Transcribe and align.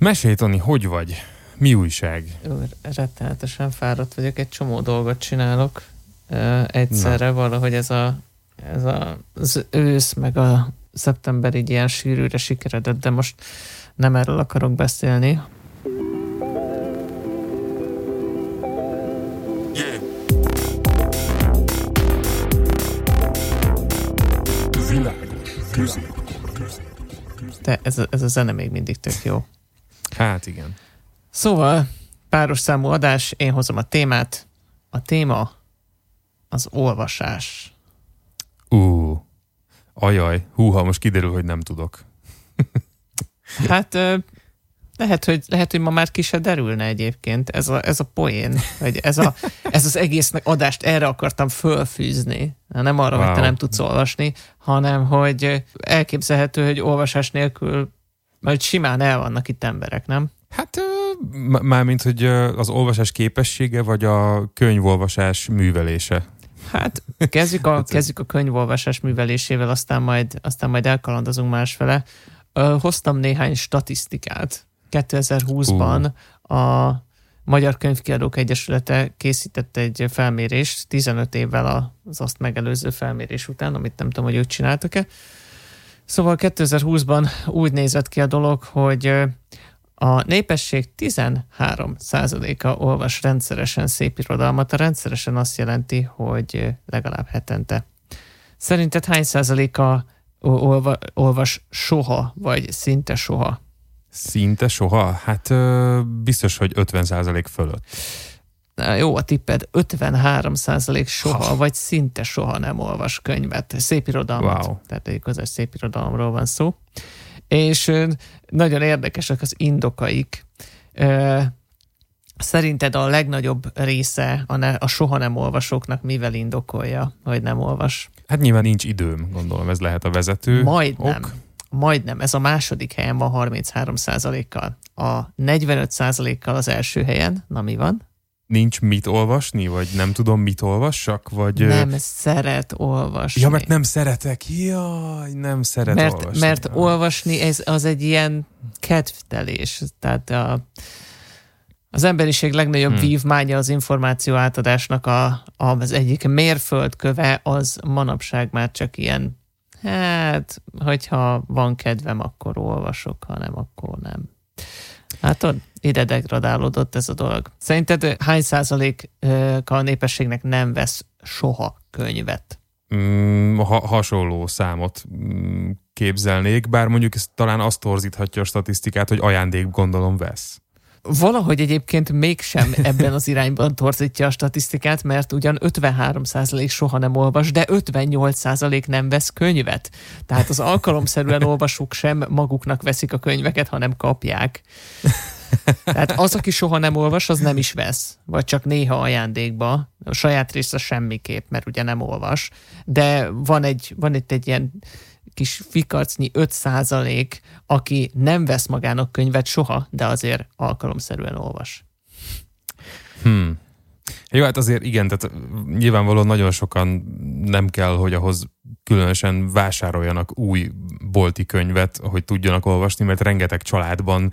Mesélj, 0.00 0.34
Toni, 0.34 0.58
hogy 0.58 0.86
vagy? 0.86 1.14
Mi 1.56 1.74
újság? 1.74 2.38
Úr, 2.48 2.66
rettenetesen 2.94 3.70
fáradt 3.70 4.14
vagyok, 4.14 4.38
egy 4.38 4.48
csomó 4.48 4.80
dolgot 4.80 5.18
csinálok 5.18 5.82
egyszerre, 6.66 7.26
Na. 7.26 7.32
valahogy 7.32 7.74
ez 7.74 7.90
a, 7.90 8.18
ez 8.72 8.84
a, 8.84 9.18
az 9.34 9.64
ősz, 9.70 10.12
meg 10.12 10.36
a 10.36 10.68
szeptember 10.92 11.54
így 11.54 11.70
ilyen 11.70 11.88
sűrűre 11.88 12.36
sikeredett, 12.36 13.00
de 13.00 13.10
most 13.10 13.34
nem 13.94 14.16
erről 14.16 14.38
akarok 14.38 14.74
beszélni. 14.74 15.40
De 27.62 27.78
ez 27.82 27.98
a, 27.98 28.06
ez 28.10 28.22
a 28.22 28.28
zene 28.28 28.52
még 28.52 28.70
mindig 28.70 28.96
tök 28.96 29.24
jó. 29.24 29.44
Hát 30.16 30.46
igen. 30.46 30.74
Szóval, 31.30 31.88
páros 32.28 32.58
számú 32.58 32.88
adás, 32.88 33.34
én 33.36 33.52
hozom 33.52 33.76
a 33.76 33.82
témát. 33.82 34.46
A 34.90 35.02
téma 35.02 35.52
az 36.48 36.68
olvasás. 36.70 37.74
Ú, 38.68 38.76
uh, 38.76 39.18
ajaj, 39.94 40.46
húha, 40.54 40.84
most 40.84 41.00
kiderül, 41.00 41.32
hogy 41.32 41.44
nem 41.44 41.60
tudok. 41.60 42.04
hát 43.68 43.96
lehet 45.00 45.24
hogy, 45.24 45.44
lehet, 45.46 45.70
hogy 45.70 45.80
ma 45.80 45.90
már 45.90 46.10
ki 46.10 46.22
se 46.22 46.38
derülne 46.38 46.84
egyébként 46.84 47.48
ez 47.48 47.68
a, 47.68 47.86
ez 47.86 48.00
a 48.00 48.04
poén, 48.04 48.60
vagy 48.80 48.96
ez, 48.96 49.18
a, 49.18 49.34
ez 49.70 49.84
az 49.84 49.96
egész 49.96 50.32
adást 50.42 50.82
erre 50.82 51.06
akartam 51.06 51.48
fölfűzni. 51.48 52.56
Nem 52.68 52.98
arra, 52.98 53.16
wow. 53.16 53.26
hogy 53.26 53.34
te 53.34 53.40
nem 53.40 53.54
tudsz 53.54 53.78
olvasni, 53.78 54.32
hanem 54.58 55.06
hogy 55.06 55.64
elképzelhető, 55.80 56.64
hogy 56.64 56.80
olvasás 56.80 57.30
nélkül 57.30 57.92
majd 58.40 58.60
simán 58.60 59.00
el 59.00 59.18
vannak 59.18 59.48
itt 59.48 59.64
emberek, 59.64 60.06
nem? 60.06 60.30
Hát 60.48 60.80
mármint, 61.62 62.02
hogy 62.02 62.24
az 62.56 62.68
olvasás 62.68 63.12
képessége, 63.12 63.82
vagy 63.82 64.04
a 64.04 64.50
könyvolvasás 64.52 65.48
művelése? 65.48 66.26
Hát 66.70 67.02
kezdjük 67.18 67.66
a, 67.66 67.82
kezdjük 67.88 68.18
a 68.18 68.24
könyvolvasás 68.24 69.00
művelésével, 69.00 69.68
aztán 69.68 70.02
majd, 70.02 70.38
aztán 70.42 70.70
majd 70.70 70.86
elkalandozunk 70.86 71.50
másfele. 71.50 72.04
Hoztam 72.80 73.18
néhány 73.18 73.54
statisztikát. 73.54 74.66
2020-ban 74.90 76.12
uh. 76.42 76.56
a 76.56 77.04
Magyar 77.44 77.76
Könyvkiadók 77.76 78.36
Egyesülete 78.36 79.14
készített 79.16 79.76
egy 79.76 80.04
felmérést 80.08 80.88
15 80.88 81.34
évvel 81.34 81.92
az 82.04 82.20
azt 82.20 82.38
megelőző 82.38 82.90
felmérés 82.90 83.48
után, 83.48 83.74
amit 83.74 83.92
nem 83.96 84.10
tudom, 84.10 84.24
hogy 84.24 84.38
ők 84.38 84.46
csináltak-e. 84.46 85.06
Szóval 86.10 86.36
2020-ban 86.38 87.28
úgy 87.46 87.72
nézett 87.72 88.08
ki 88.08 88.20
a 88.20 88.26
dolog, 88.26 88.62
hogy 88.62 89.06
a 89.94 90.22
népesség 90.26 90.90
13%-a 90.98 92.68
olvas 92.68 93.22
rendszeresen 93.22 93.86
szép 93.86 94.18
irodalmat. 94.18 94.72
A 94.72 94.76
rendszeresen 94.76 95.36
azt 95.36 95.58
jelenti, 95.58 96.02
hogy 96.02 96.68
legalább 96.86 97.26
hetente. 97.26 97.86
Szerinted 98.56 99.04
hány 99.04 99.22
százaléka 99.22 100.04
olva, 100.38 100.98
olvas 101.14 101.66
soha, 101.70 102.32
vagy 102.36 102.72
szinte 102.72 103.14
soha? 103.14 103.60
Szinte 104.08 104.68
soha? 104.68 105.12
Hát 105.12 105.54
biztos, 106.22 106.56
hogy 106.56 106.72
50% 106.74 107.44
fölött. 107.50 107.84
Jó 108.98 109.16
a 109.16 109.22
tipped, 109.22 109.68
53 109.70 110.54
százalék 110.54 111.08
soha, 111.08 111.44
ha. 111.44 111.56
vagy 111.56 111.74
szinte 111.74 112.22
soha 112.22 112.58
nem 112.58 112.78
olvas 112.78 113.20
könyvet, 113.20 113.74
szép 113.78 114.08
irodalmat. 114.08 114.66
Wow. 114.66 114.76
Tehát 114.86 115.08
egy 115.08 115.20
közös 115.20 115.48
szép 115.48 115.74
irodalomról 115.74 116.30
van 116.30 116.46
szó. 116.46 116.74
És 117.48 117.92
nagyon 118.48 118.82
érdekesek 118.82 119.42
az 119.42 119.54
indokaik. 119.56 120.46
Szerinted 122.36 122.96
a 122.96 123.06
legnagyobb 123.06 123.78
része 123.78 124.44
a, 124.46 124.56
ne, 124.56 124.74
a 124.74 124.86
soha 124.86 125.18
nem 125.18 125.36
olvasóknak 125.36 126.02
mivel 126.02 126.34
indokolja, 126.34 127.12
hogy 127.24 127.42
nem 127.42 127.58
olvas? 127.58 128.10
Hát 128.26 128.40
nyilván 128.40 128.62
nincs 128.62 128.84
időm, 128.84 129.28
gondolom 129.32 129.68
ez 129.68 129.80
lehet 129.80 130.04
a 130.04 130.10
vezető 130.10 130.62
Majdnem. 130.62 131.16
Ok. 131.16 131.32
Majdnem. 131.70 132.20
Ez 132.20 132.34
a 132.34 132.38
második 132.38 132.92
helyen 132.92 133.18
van 133.18 133.30
33 133.30 133.94
kal 134.48 134.78
A 134.94 135.32
45 135.34 136.38
kal 136.40 136.54
az 136.54 136.68
első 136.68 137.02
helyen. 137.02 137.44
Na 137.48 137.62
mi 137.62 137.76
van? 137.76 138.08
Nincs 138.50 138.80
mit 138.80 139.06
olvasni, 139.06 139.66
vagy 139.66 139.88
nem 139.94 140.12
tudom 140.12 140.40
mit 140.40 140.62
olvassak, 140.62 141.28
vagy... 141.28 141.66
Nem 141.66 141.92
szeret 141.98 142.74
olvasni. 142.76 143.40
Ja, 143.40 143.48
mert 143.48 143.66
nem 143.66 143.82
szeretek. 143.82 144.48
Jaj, 144.48 145.32
nem 145.32 145.62
szeret 145.62 145.94
mert, 145.94 146.12
olvasni. 146.14 146.40
Mert 146.40 146.64
ja. 146.64 146.74
olvasni 146.74 147.40
ez, 147.40 147.62
az 147.64 147.84
egy 147.84 148.02
ilyen 148.02 148.46
kedvtelés. 148.80 149.82
Tehát 149.98 150.30
a, 150.30 150.66
az 151.90 152.04
emberiség 152.04 152.52
legnagyobb 152.52 152.92
hmm. 152.92 153.00
vívmánya 153.00 153.56
az 153.56 153.68
információ 153.68 154.34
átadásnak 154.34 155.06
a, 155.06 155.24
a, 155.24 155.42
az 155.56 155.92
egyik 155.92 156.28
mérföldköve, 156.28 157.40
az 157.42 157.78
manapság 157.86 158.48
már 158.52 158.70
csak 158.70 158.96
ilyen, 158.96 159.38
hát, 159.82 160.62
hogyha 160.78 161.44
van 161.46 161.74
kedvem, 161.74 162.20
akkor 162.20 162.58
olvasok, 162.58 163.24
ha 163.24 163.38
nem, 163.38 163.58
akkor 163.58 163.98
nem. 163.98 164.30
Hát 165.20 165.42
ide 165.80 166.04
degradálódott 166.04 166.94
ez 166.94 167.08
a 167.08 167.14
dolog. 167.14 167.52
Szerinted 167.58 168.16
hány 168.22 168.42
százalék 168.42 169.10
a 169.64 169.80
népességnek 169.80 170.42
nem 170.42 170.72
vesz 170.72 171.04
soha 171.22 171.76
könyvet? 171.90 172.60
Mm, 172.94 173.58
ha, 173.58 173.86
hasonló 173.86 174.46
számot 174.46 175.04
mm, 175.16 175.70
képzelnék, 175.92 176.68
bár 176.68 176.86
mondjuk 176.86 177.14
ez 177.14 177.26
talán 177.34 177.60
azt 177.60 177.80
torzíthatja 177.80 178.42
a 178.42 178.44
statisztikát, 178.44 179.08
hogy 179.08 179.18
ajándék 179.20 179.70
gondolom 179.70 180.16
vesz. 180.16 180.60
Valahogy 181.02 181.60
egyébként 181.60 182.12
mégsem 182.12 182.74
ebben 182.82 183.12
az 183.12 183.28
irányban 183.28 183.74
torzítja 183.74 184.26
a 184.26 184.30
statisztikát, 184.30 185.02
mert 185.02 185.32
ugyan 185.32 185.58
53% 185.60 186.70
soha 186.70 186.98
nem 186.98 187.16
olvas, 187.16 187.52
de 187.52 187.64
58% 187.68 188.86
nem 188.86 189.08
vesz 189.08 189.30
könyvet. 189.30 189.90
Tehát 190.26 190.48
az 190.48 190.60
alkalomszerűen 190.60 191.42
olvasók 191.52 191.92
sem 191.92 192.24
maguknak 192.28 192.82
veszik 192.82 193.12
a 193.12 193.18
könyveket, 193.18 193.68
hanem 193.68 193.96
kapják. 193.96 194.60
Tehát 195.84 196.12
az, 196.12 196.34
aki 196.34 196.50
soha 196.50 196.78
nem 196.78 196.96
olvas, 196.96 197.28
az 197.28 197.38
nem 197.38 197.56
is 197.56 197.72
vesz, 197.72 198.18
vagy 198.24 198.44
csak 198.44 198.64
néha 198.64 199.00
ajándékba. 199.00 199.92
A 200.04 200.12
saját 200.12 200.52
része 200.52 200.78
semmiképp, 200.78 201.44
mert 201.48 201.66
ugye 201.66 201.82
nem 201.82 202.00
olvas. 202.00 202.50
De 202.84 203.28
van 203.30 203.64
egy, 203.64 203.94
van 203.96 204.14
itt 204.14 204.32
egy 204.32 204.46
ilyen 204.46 204.72
kis 205.34 205.62
fikarcnyi 205.70 206.30
5 206.32 206.50
százalék, 206.50 207.40
aki 207.66 208.10
nem 208.14 208.44
vesz 208.44 208.66
magának 208.66 209.12
könyvet 209.12 209.46
soha, 209.46 209.86
de 209.90 210.06
azért 210.06 210.46
alkalomszerűen 210.56 211.36
olvas. 211.36 211.84
Hmm. 213.22 213.58
Jó, 214.30 214.44
hát 214.44 214.56
azért 214.56 214.82
igen, 214.82 215.08
tehát 215.08 215.36
nyilvánvalóan 215.66 216.26
nagyon 216.26 216.50
sokan 216.50 216.88
nem 217.44 217.68
kell, 217.68 217.96
hogy 217.96 218.14
ahhoz 218.14 218.44
különösen 218.82 219.52
vásároljanak 219.52 220.38
új 220.38 220.70
bolti 221.10 221.46
könyvet, 221.46 222.00
hogy 222.02 222.24
tudjanak 222.24 222.66
olvasni, 222.66 223.04
mert 223.04 223.20
rengeteg 223.20 223.62
családban 223.62 224.32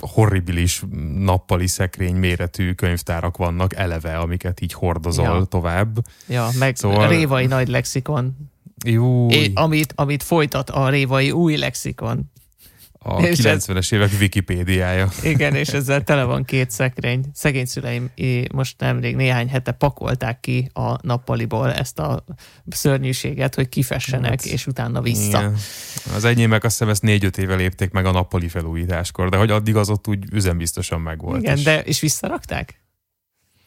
horribilis 0.00 0.82
nappali 1.14 1.66
szekrény 1.66 2.16
méretű 2.16 2.72
könyvtárak 2.72 3.36
vannak 3.36 3.74
eleve, 3.74 4.18
amiket 4.18 4.60
így 4.60 4.72
hordozol 4.72 5.24
ja. 5.24 5.44
tovább. 5.44 5.98
Ja, 6.26 6.48
meg 6.58 6.76
szóval... 6.76 7.08
révai 7.08 7.46
nagy 7.46 7.68
lexikon. 7.68 8.36
É, 8.84 9.50
amit, 9.54 9.92
amit 9.96 10.22
folytat 10.22 10.70
a 10.70 10.88
révai 10.88 11.30
új 11.30 11.56
lexikon. 11.56 12.30
A 13.02 13.16
90-es 13.16 13.92
évek 13.92 14.10
Wikipédiája. 14.20 15.08
Igen, 15.22 15.54
és 15.54 15.68
ezzel 15.80 16.02
tele 16.02 16.24
van 16.24 16.44
két 16.44 16.70
szekrény. 16.70 17.24
Szegény 17.32 17.66
szüleim 17.66 18.10
most 18.52 18.80
nemrég 18.80 19.16
néhány 19.16 19.48
hete 19.48 19.72
pakolták 19.72 20.40
ki 20.40 20.70
a 20.72 21.06
nappaliból 21.06 21.72
ezt 21.72 21.98
a 21.98 22.24
szörnyűséget, 22.68 23.54
hogy 23.54 23.68
kifessenek, 23.68 24.30
hát, 24.30 24.44
és 24.44 24.66
utána 24.66 25.00
vissza. 25.00 25.38
Igen. 25.38 25.56
Az 26.14 26.24
enyémek 26.24 26.64
azt 26.64 26.78
hiszem 26.78 26.92
ezt 26.92 27.02
négy-öt 27.02 27.38
éve 27.38 27.54
lépték 27.54 27.90
meg 27.90 28.06
a 28.06 28.10
nappali 28.10 28.48
felújításkor, 28.48 29.28
de 29.28 29.36
hogy 29.36 29.50
addig 29.50 29.76
az 29.76 29.90
ott 29.90 30.08
úgy 30.08 30.24
üzembiztosan 30.32 31.00
megvolt. 31.00 31.42
Igen, 31.42 31.56
és... 31.56 31.62
de 31.62 31.82
és 31.82 32.00
visszarakták? 32.00 32.80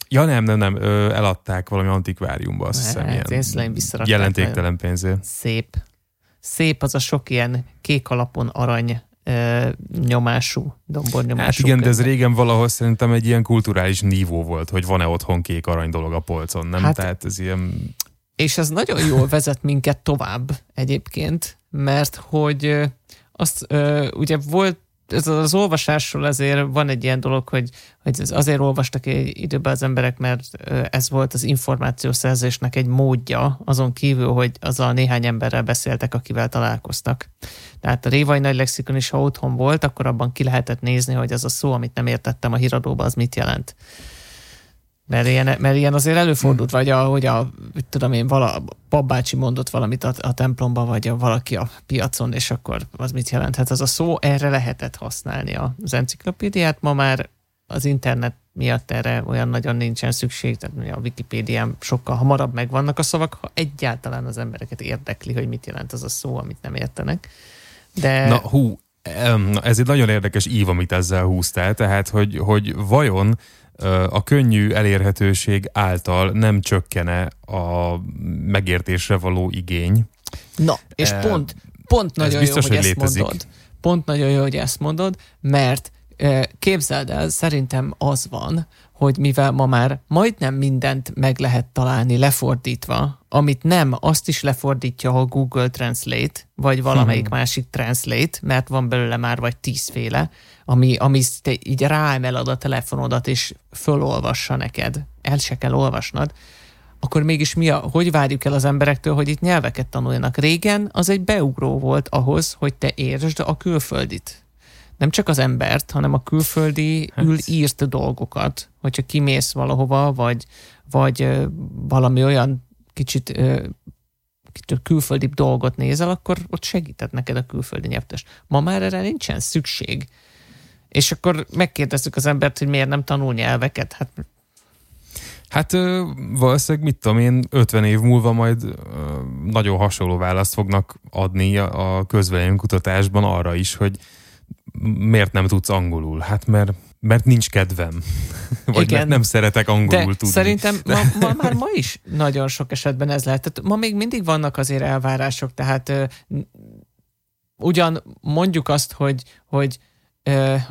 Ja 0.10 0.26
nem, 0.26 0.44
nem, 0.44 0.58
nem, 0.58 0.76
ö, 0.76 1.14
eladták 1.14 1.70
valami 1.70 1.90
antikváriumba, 1.90 2.68
azt 2.68 2.86
hiszem, 2.86 3.08
hát, 3.08 3.30
ilyen 3.30 3.76
jelentéktelen 4.06 4.78
pénzért. 4.78 5.24
Szép. 5.24 5.78
Szép 6.40 6.84
az 6.84 6.96
a 6.96 7.00
sok 7.00 7.30
ilyen 7.30 7.66
kék 7.82 8.10
alapon 8.10 8.48
arany 8.48 9.02
nyomású, 10.02 10.76
dombornyomású. 10.86 11.46
Hát 11.46 11.60
igen, 11.60 11.80
de 11.80 11.88
ez 11.88 12.02
régen 12.02 12.34
valahol 12.34 12.68
szerintem 12.68 13.12
egy 13.12 13.26
ilyen 13.26 13.44
kulturális 13.44 14.02
nívó 14.02 14.44
volt, 14.44 14.70
hogy 14.70 14.86
van-e 14.86 15.08
otthon 15.08 15.42
kék 15.42 15.68
arany 15.68 15.90
dolog 15.90 16.14
a 16.14 16.20
polcon, 16.20 16.68
nem? 16.68 16.84
Hát, 16.84 16.96
Tehát 16.96 17.26
ez 17.26 17.40
ilyen... 17.40 17.96
És 18.36 18.58
ez 18.58 18.70
nagyon 18.70 19.06
jól 19.06 19.28
vezet 19.28 19.64
minket 19.64 19.98
tovább 19.98 20.52
egyébként, 20.74 21.58
mert 21.70 22.16
hogy 22.16 22.82
azt 23.32 23.68
ugye 24.16 24.38
volt 24.50 24.78
ez 25.08 25.28
az 25.28 25.54
olvasásról 25.54 26.24
azért 26.24 26.66
van 26.72 26.90
egy 26.90 27.04
ilyen 27.04 27.20
dolog, 27.20 27.50
hogy, 27.50 27.70
hogy 28.04 28.22
azért 28.30 28.60
olvastak 28.60 29.06
egy 29.06 29.42
időben 29.42 29.74
az 29.74 29.84
emberek, 29.84 30.18
mert 30.18 30.44
ez 30.90 31.10
volt 31.10 31.34
az 31.34 31.44
információszerzésnek 31.44 32.76
egy 32.76 32.86
módja, 32.86 33.60
azon 33.66 33.94
kívül, 33.94 34.32
hogy 34.32 34.52
azzal 34.60 34.94
néhány 34.94 35.26
emberrel 35.26 35.62
beszéltek, 35.62 36.14
akivel 36.14 36.50
találkoztak. 36.50 37.30
Tehát 37.80 38.06
a 38.06 38.10
Révai 38.10 38.40
Nagy 38.40 38.56
Lexikon 38.56 38.96
is, 38.96 39.10
ha 39.10 39.22
otthon 39.22 39.56
volt, 39.56 39.84
akkor 39.84 40.08
abban 40.08 40.32
ki 40.32 40.44
lehetett 40.44 40.82
nézni, 40.82 41.14
hogy 41.14 41.34
az 41.34 41.44
a 41.44 41.50
szó, 41.50 41.72
amit 41.72 41.94
nem 41.94 42.08
értettem 42.08 42.54
a 42.54 42.58
híradóban, 42.58 43.06
az 43.06 43.14
mit 43.14 43.36
jelent. 43.36 43.76
Mert 45.06 45.28
ilyen, 45.28 45.56
mert 45.60 45.76
ilyen 45.76 45.94
azért 45.94 46.18
előfordult, 46.18 46.72
vagy 46.72 46.90
a, 46.90 47.06
hogy 47.06 47.26
a, 47.26 47.50
tudom 47.90 48.14
én, 48.14 48.28
vala, 48.28 48.64
papbácsi 48.90 49.36
mondott 49.36 49.70
valamit 49.70 50.04
a, 50.04 50.14
a 50.20 50.34
templomba, 50.34 50.86
vagy 50.86 51.08
a, 51.08 51.18
valaki 51.18 51.56
a 51.56 51.70
piacon, 51.86 52.34
és 52.34 52.52
akkor 52.52 52.82
az 52.98 53.12
mit 53.12 53.30
jelenthet? 53.30 53.72
Az 53.72 53.82
a 53.82 53.86
szó, 53.86 54.18
erre 54.20 54.50
lehetett 54.50 54.96
használni 54.96 55.56
az 55.84 55.94
enciklopédiát, 55.94 56.78
ma 56.82 56.94
már 56.94 57.30
az 57.68 57.86
internet 57.86 58.36
miatt 58.54 58.92
erre 58.92 59.24
olyan 59.26 59.48
nagyon 59.48 59.76
nincsen 59.76 60.12
szükség, 60.12 60.58
tehát 60.58 60.96
a 60.96 61.00
Wikipédián 61.00 61.76
sokkal 61.80 62.16
hamarabb 62.16 62.54
megvannak 62.54 63.00
a 63.00 63.04
szavak, 63.04 63.38
ha 63.42 63.52
egyáltalán 63.54 64.26
az 64.26 64.38
embereket 64.38 64.82
érdekli, 64.82 65.34
hogy 65.34 65.48
mit 65.48 65.66
jelent 65.66 65.94
az 65.94 66.04
a 66.04 66.10
szó, 66.10 66.38
amit 66.38 66.58
nem 66.62 66.76
értenek. 66.76 67.30
De... 67.94 68.28
Na 68.28 68.38
hú, 68.38 68.80
ez 69.64 69.80
egy 69.80 69.86
nagyon 69.86 70.10
érdekes 70.10 70.46
ív, 70.46 70.70
amit 70.70 70.92
ezzel 70.92 71.24
húztál, 71.24 71.74
tehát 71.74 72.10
hogy, 72.10 72.38
hogy 72.38 72.76
vajon 72.76 73.38
a 74.10 74.24
könnyű 74.24 74.72
elérhetőség 74.72 75.70
által 75.74 76.32
nem 76.32 76.62
csökkene 76.62 77.28
a 77.46 77.96
megértésre 78.46 79.18
való 79.18 79.50
igény. 79.54 80.04
Na, 80.56 80.80
és 80.96 81.12
e, 81.12 81.20
pont, 81.20 81.56
pont 81.88 82.16
nagyon 82.16 82.40
biztos, 82.40 82.64
jó, 82.64 82.70
hogy, 82.70 82.78
hogy 82.78 82.86
ezt 82.86 82.96
létezik. 82.96 83.22
mondod. 83.22 83.48
Pont 83.82 84.06
nagyon 84.06 84.30
jó, 84.30 84.42
hogy 84.42 84.56
ezt 84.56 84.80
mondod, 84.80 85.16
mert 85.42 85.92
képzeld 86.60 87.10
el, 87.10 87.30
szerintem 87.30 87.94
az 87.98 88.28
van, 88.30 88.68
hogy 88.94 89.18
mivel 89.18 89.52
ma 89.52 89.66
már 89.66 90.00
majdnem 90.08 90.54
mindent 90.54 91.16
meg 91.16 91.40
lehet 91.40 91.66
találni 91.66 92.18
lefordítva, 92.18 93.20
amit 93.30 93.64
nem, 93.64 93.96
azt 94.00 94.28
is 94.28 94.42
lefordítja 94.42 95.20
a 95.20 95.26
Google 95.26 95.68
Translate, 95.68 96.42
vagy 96.56 96.82
valamelyik 96.82 97.28
hmm. 97.28 97.38
másik 97.38 97.70
Translate, 97.70 98.40
mert 98.42 98.68
van 98.68 98.90
belőle 98.90 99.18
már 99.18 99.40
vagy 99.40 99.58
tízféle, 99.58 100.30
ami, 100.66 100.96
ami 100.96 101.22
te 101.42 101.52
így 101.64 101.82
ráemeled 101.82 102.48
a 102.48 102.58
telefonodat, 102.58 103.28
és 103.28 103.54
fölolvassa 103.72 104.56
neked, 104.56 105.06
el 105.22 105.38
se 105.38 105.58
kell 105.58 105.74
olvasnod, 105.74 106.32
akkor 107.00 107.24
mégis 107.24 107.54
mi 107.54 107.70
a, 107.70 107.78
hogy 107.78 108.12
várjuk 108.12 108.46
el 108.46 108.54
az 108.54 108.66
emberektől, 108.66 109.14
hogy 109.14 109.28
itt 109.28 109.40
nyelveket 109.40 109.88
tanuljanak? 109.88 110.38
Régen 110.38 110.90
az 110.92 111.10
egy 111.10 111.22
beugró 111.22 111.80
volt 111.80 112.08
ahhoz, 112.10 112.56
hogy 112.60 112.74
te 112.74 112.92
értsd 112.96 113.40
a 113.46 113.58
külföldit. 113.58 114.43
Nem 115.04 115.12
csak 115.12 115.30
az 115.30 115.40
embert, 115.40 115.92
hanem 115.92 116.14
a 116.14 116.24
külföldi 116.24 117.12
hát. 117.16 117.26
ül 117.26 117.38
írt 117.46 117.90
dolgokat. 117.90 118.70
Hogyha 118.82 119.02
kimész 119.02 119.52
valahova, 119.52 120.14
vagy, 120.14 120.46
vagy 120.92 121.28
valami 121.88 122.24
olyan 122.24 122.68
kicsit 122.94 123.42
külföldi 124.84 125.28
dolgot 125.28 125.76
nézel, 125.76 126.10
akkor 126.10 126.38
ott 126.50 126.64
segített 126.64 127.12
neked 127.12 127.36
a 127.36 127.46
külföldi 127.46 127.88
nyelvtes. 127.88 128.24
Ma 128.48 128.62
már 128.62 128.82
erre 128.82 129.02
nincsen 129.02 129.40
szükség. 129.40 130.08
És 130.90 131.12
akkor 131.12 131.46
megkérdeztük 131.56 132.16
az 132.16 132.26
embert, 132.26 132.58
hogy 132.58 132.68
miért 132.68 132.90
nem 132.90 133.04
tanul 133.04 133.34
nyelveket. 133.34 133.94
Hát 133.94 134.10
Hát 135.50 135.72
valószínűleg, 136.32 136.88
mit 136.88 136.98
tudom 137.00 137.20
én, 137.20 137.44
50 137.50 137.86
év 137.86 138.00
múlva 138.00 138.32
majd 138.32 138.64
nagyon 139.46 139.78
hasonló 139.78 140.18
választ 140.18 140.54
fognak 140.54 141.00
adni 141.10 141.58
a 141.58 142.06
kutatásban 142.56 143.24
arra 143.24 143.56
is, 143.56 143.76
hogy 143.76 143.98
miért 144.98 145.32
nem 145.32 145.48
tudsz 145.48 145.70
angolul? 145.70 146.20
Hát 146.20 146.48
mert 146.48 146.74
mert 147.00 147.26
nincs 147.26 147.50
kedvem. 147.50 147.92
Vagy 148.66 148.82
Igen. 148.82 148.98
mert 148.98 149.10
nem 149.10 149.22
szeretek 149.22 149.68
angolul 149.68 150.12
De 150.12 150.18
tudni. 150.18 150.34
szerintem 150.34 150.76
ma, 150.86 151.00
ma, 151.20 151.34
már 151.38 151.54
ma 151.54 151.66
is 151.74 152.02
nagyon 152.12 152.48
sok 152.48 152.72
esetben 152.72 153.10
ez 153.10 153.24
lehet. 153.24 153.42
Tehát 153.42 153.70
ma 153.70 153.76
még 153.76 153.96
mindig 153.96 154.26
vannak 154.26 154.58
azért 154.58 154.82
elvárások, 154.82 155.54
tehát 155.54 155.92
ugyan 157.58 158.04
mondjuk 158.22 158.70
azt, 158.70 158.92
hogy, 158.92 159.24
hogy 159.46 159.80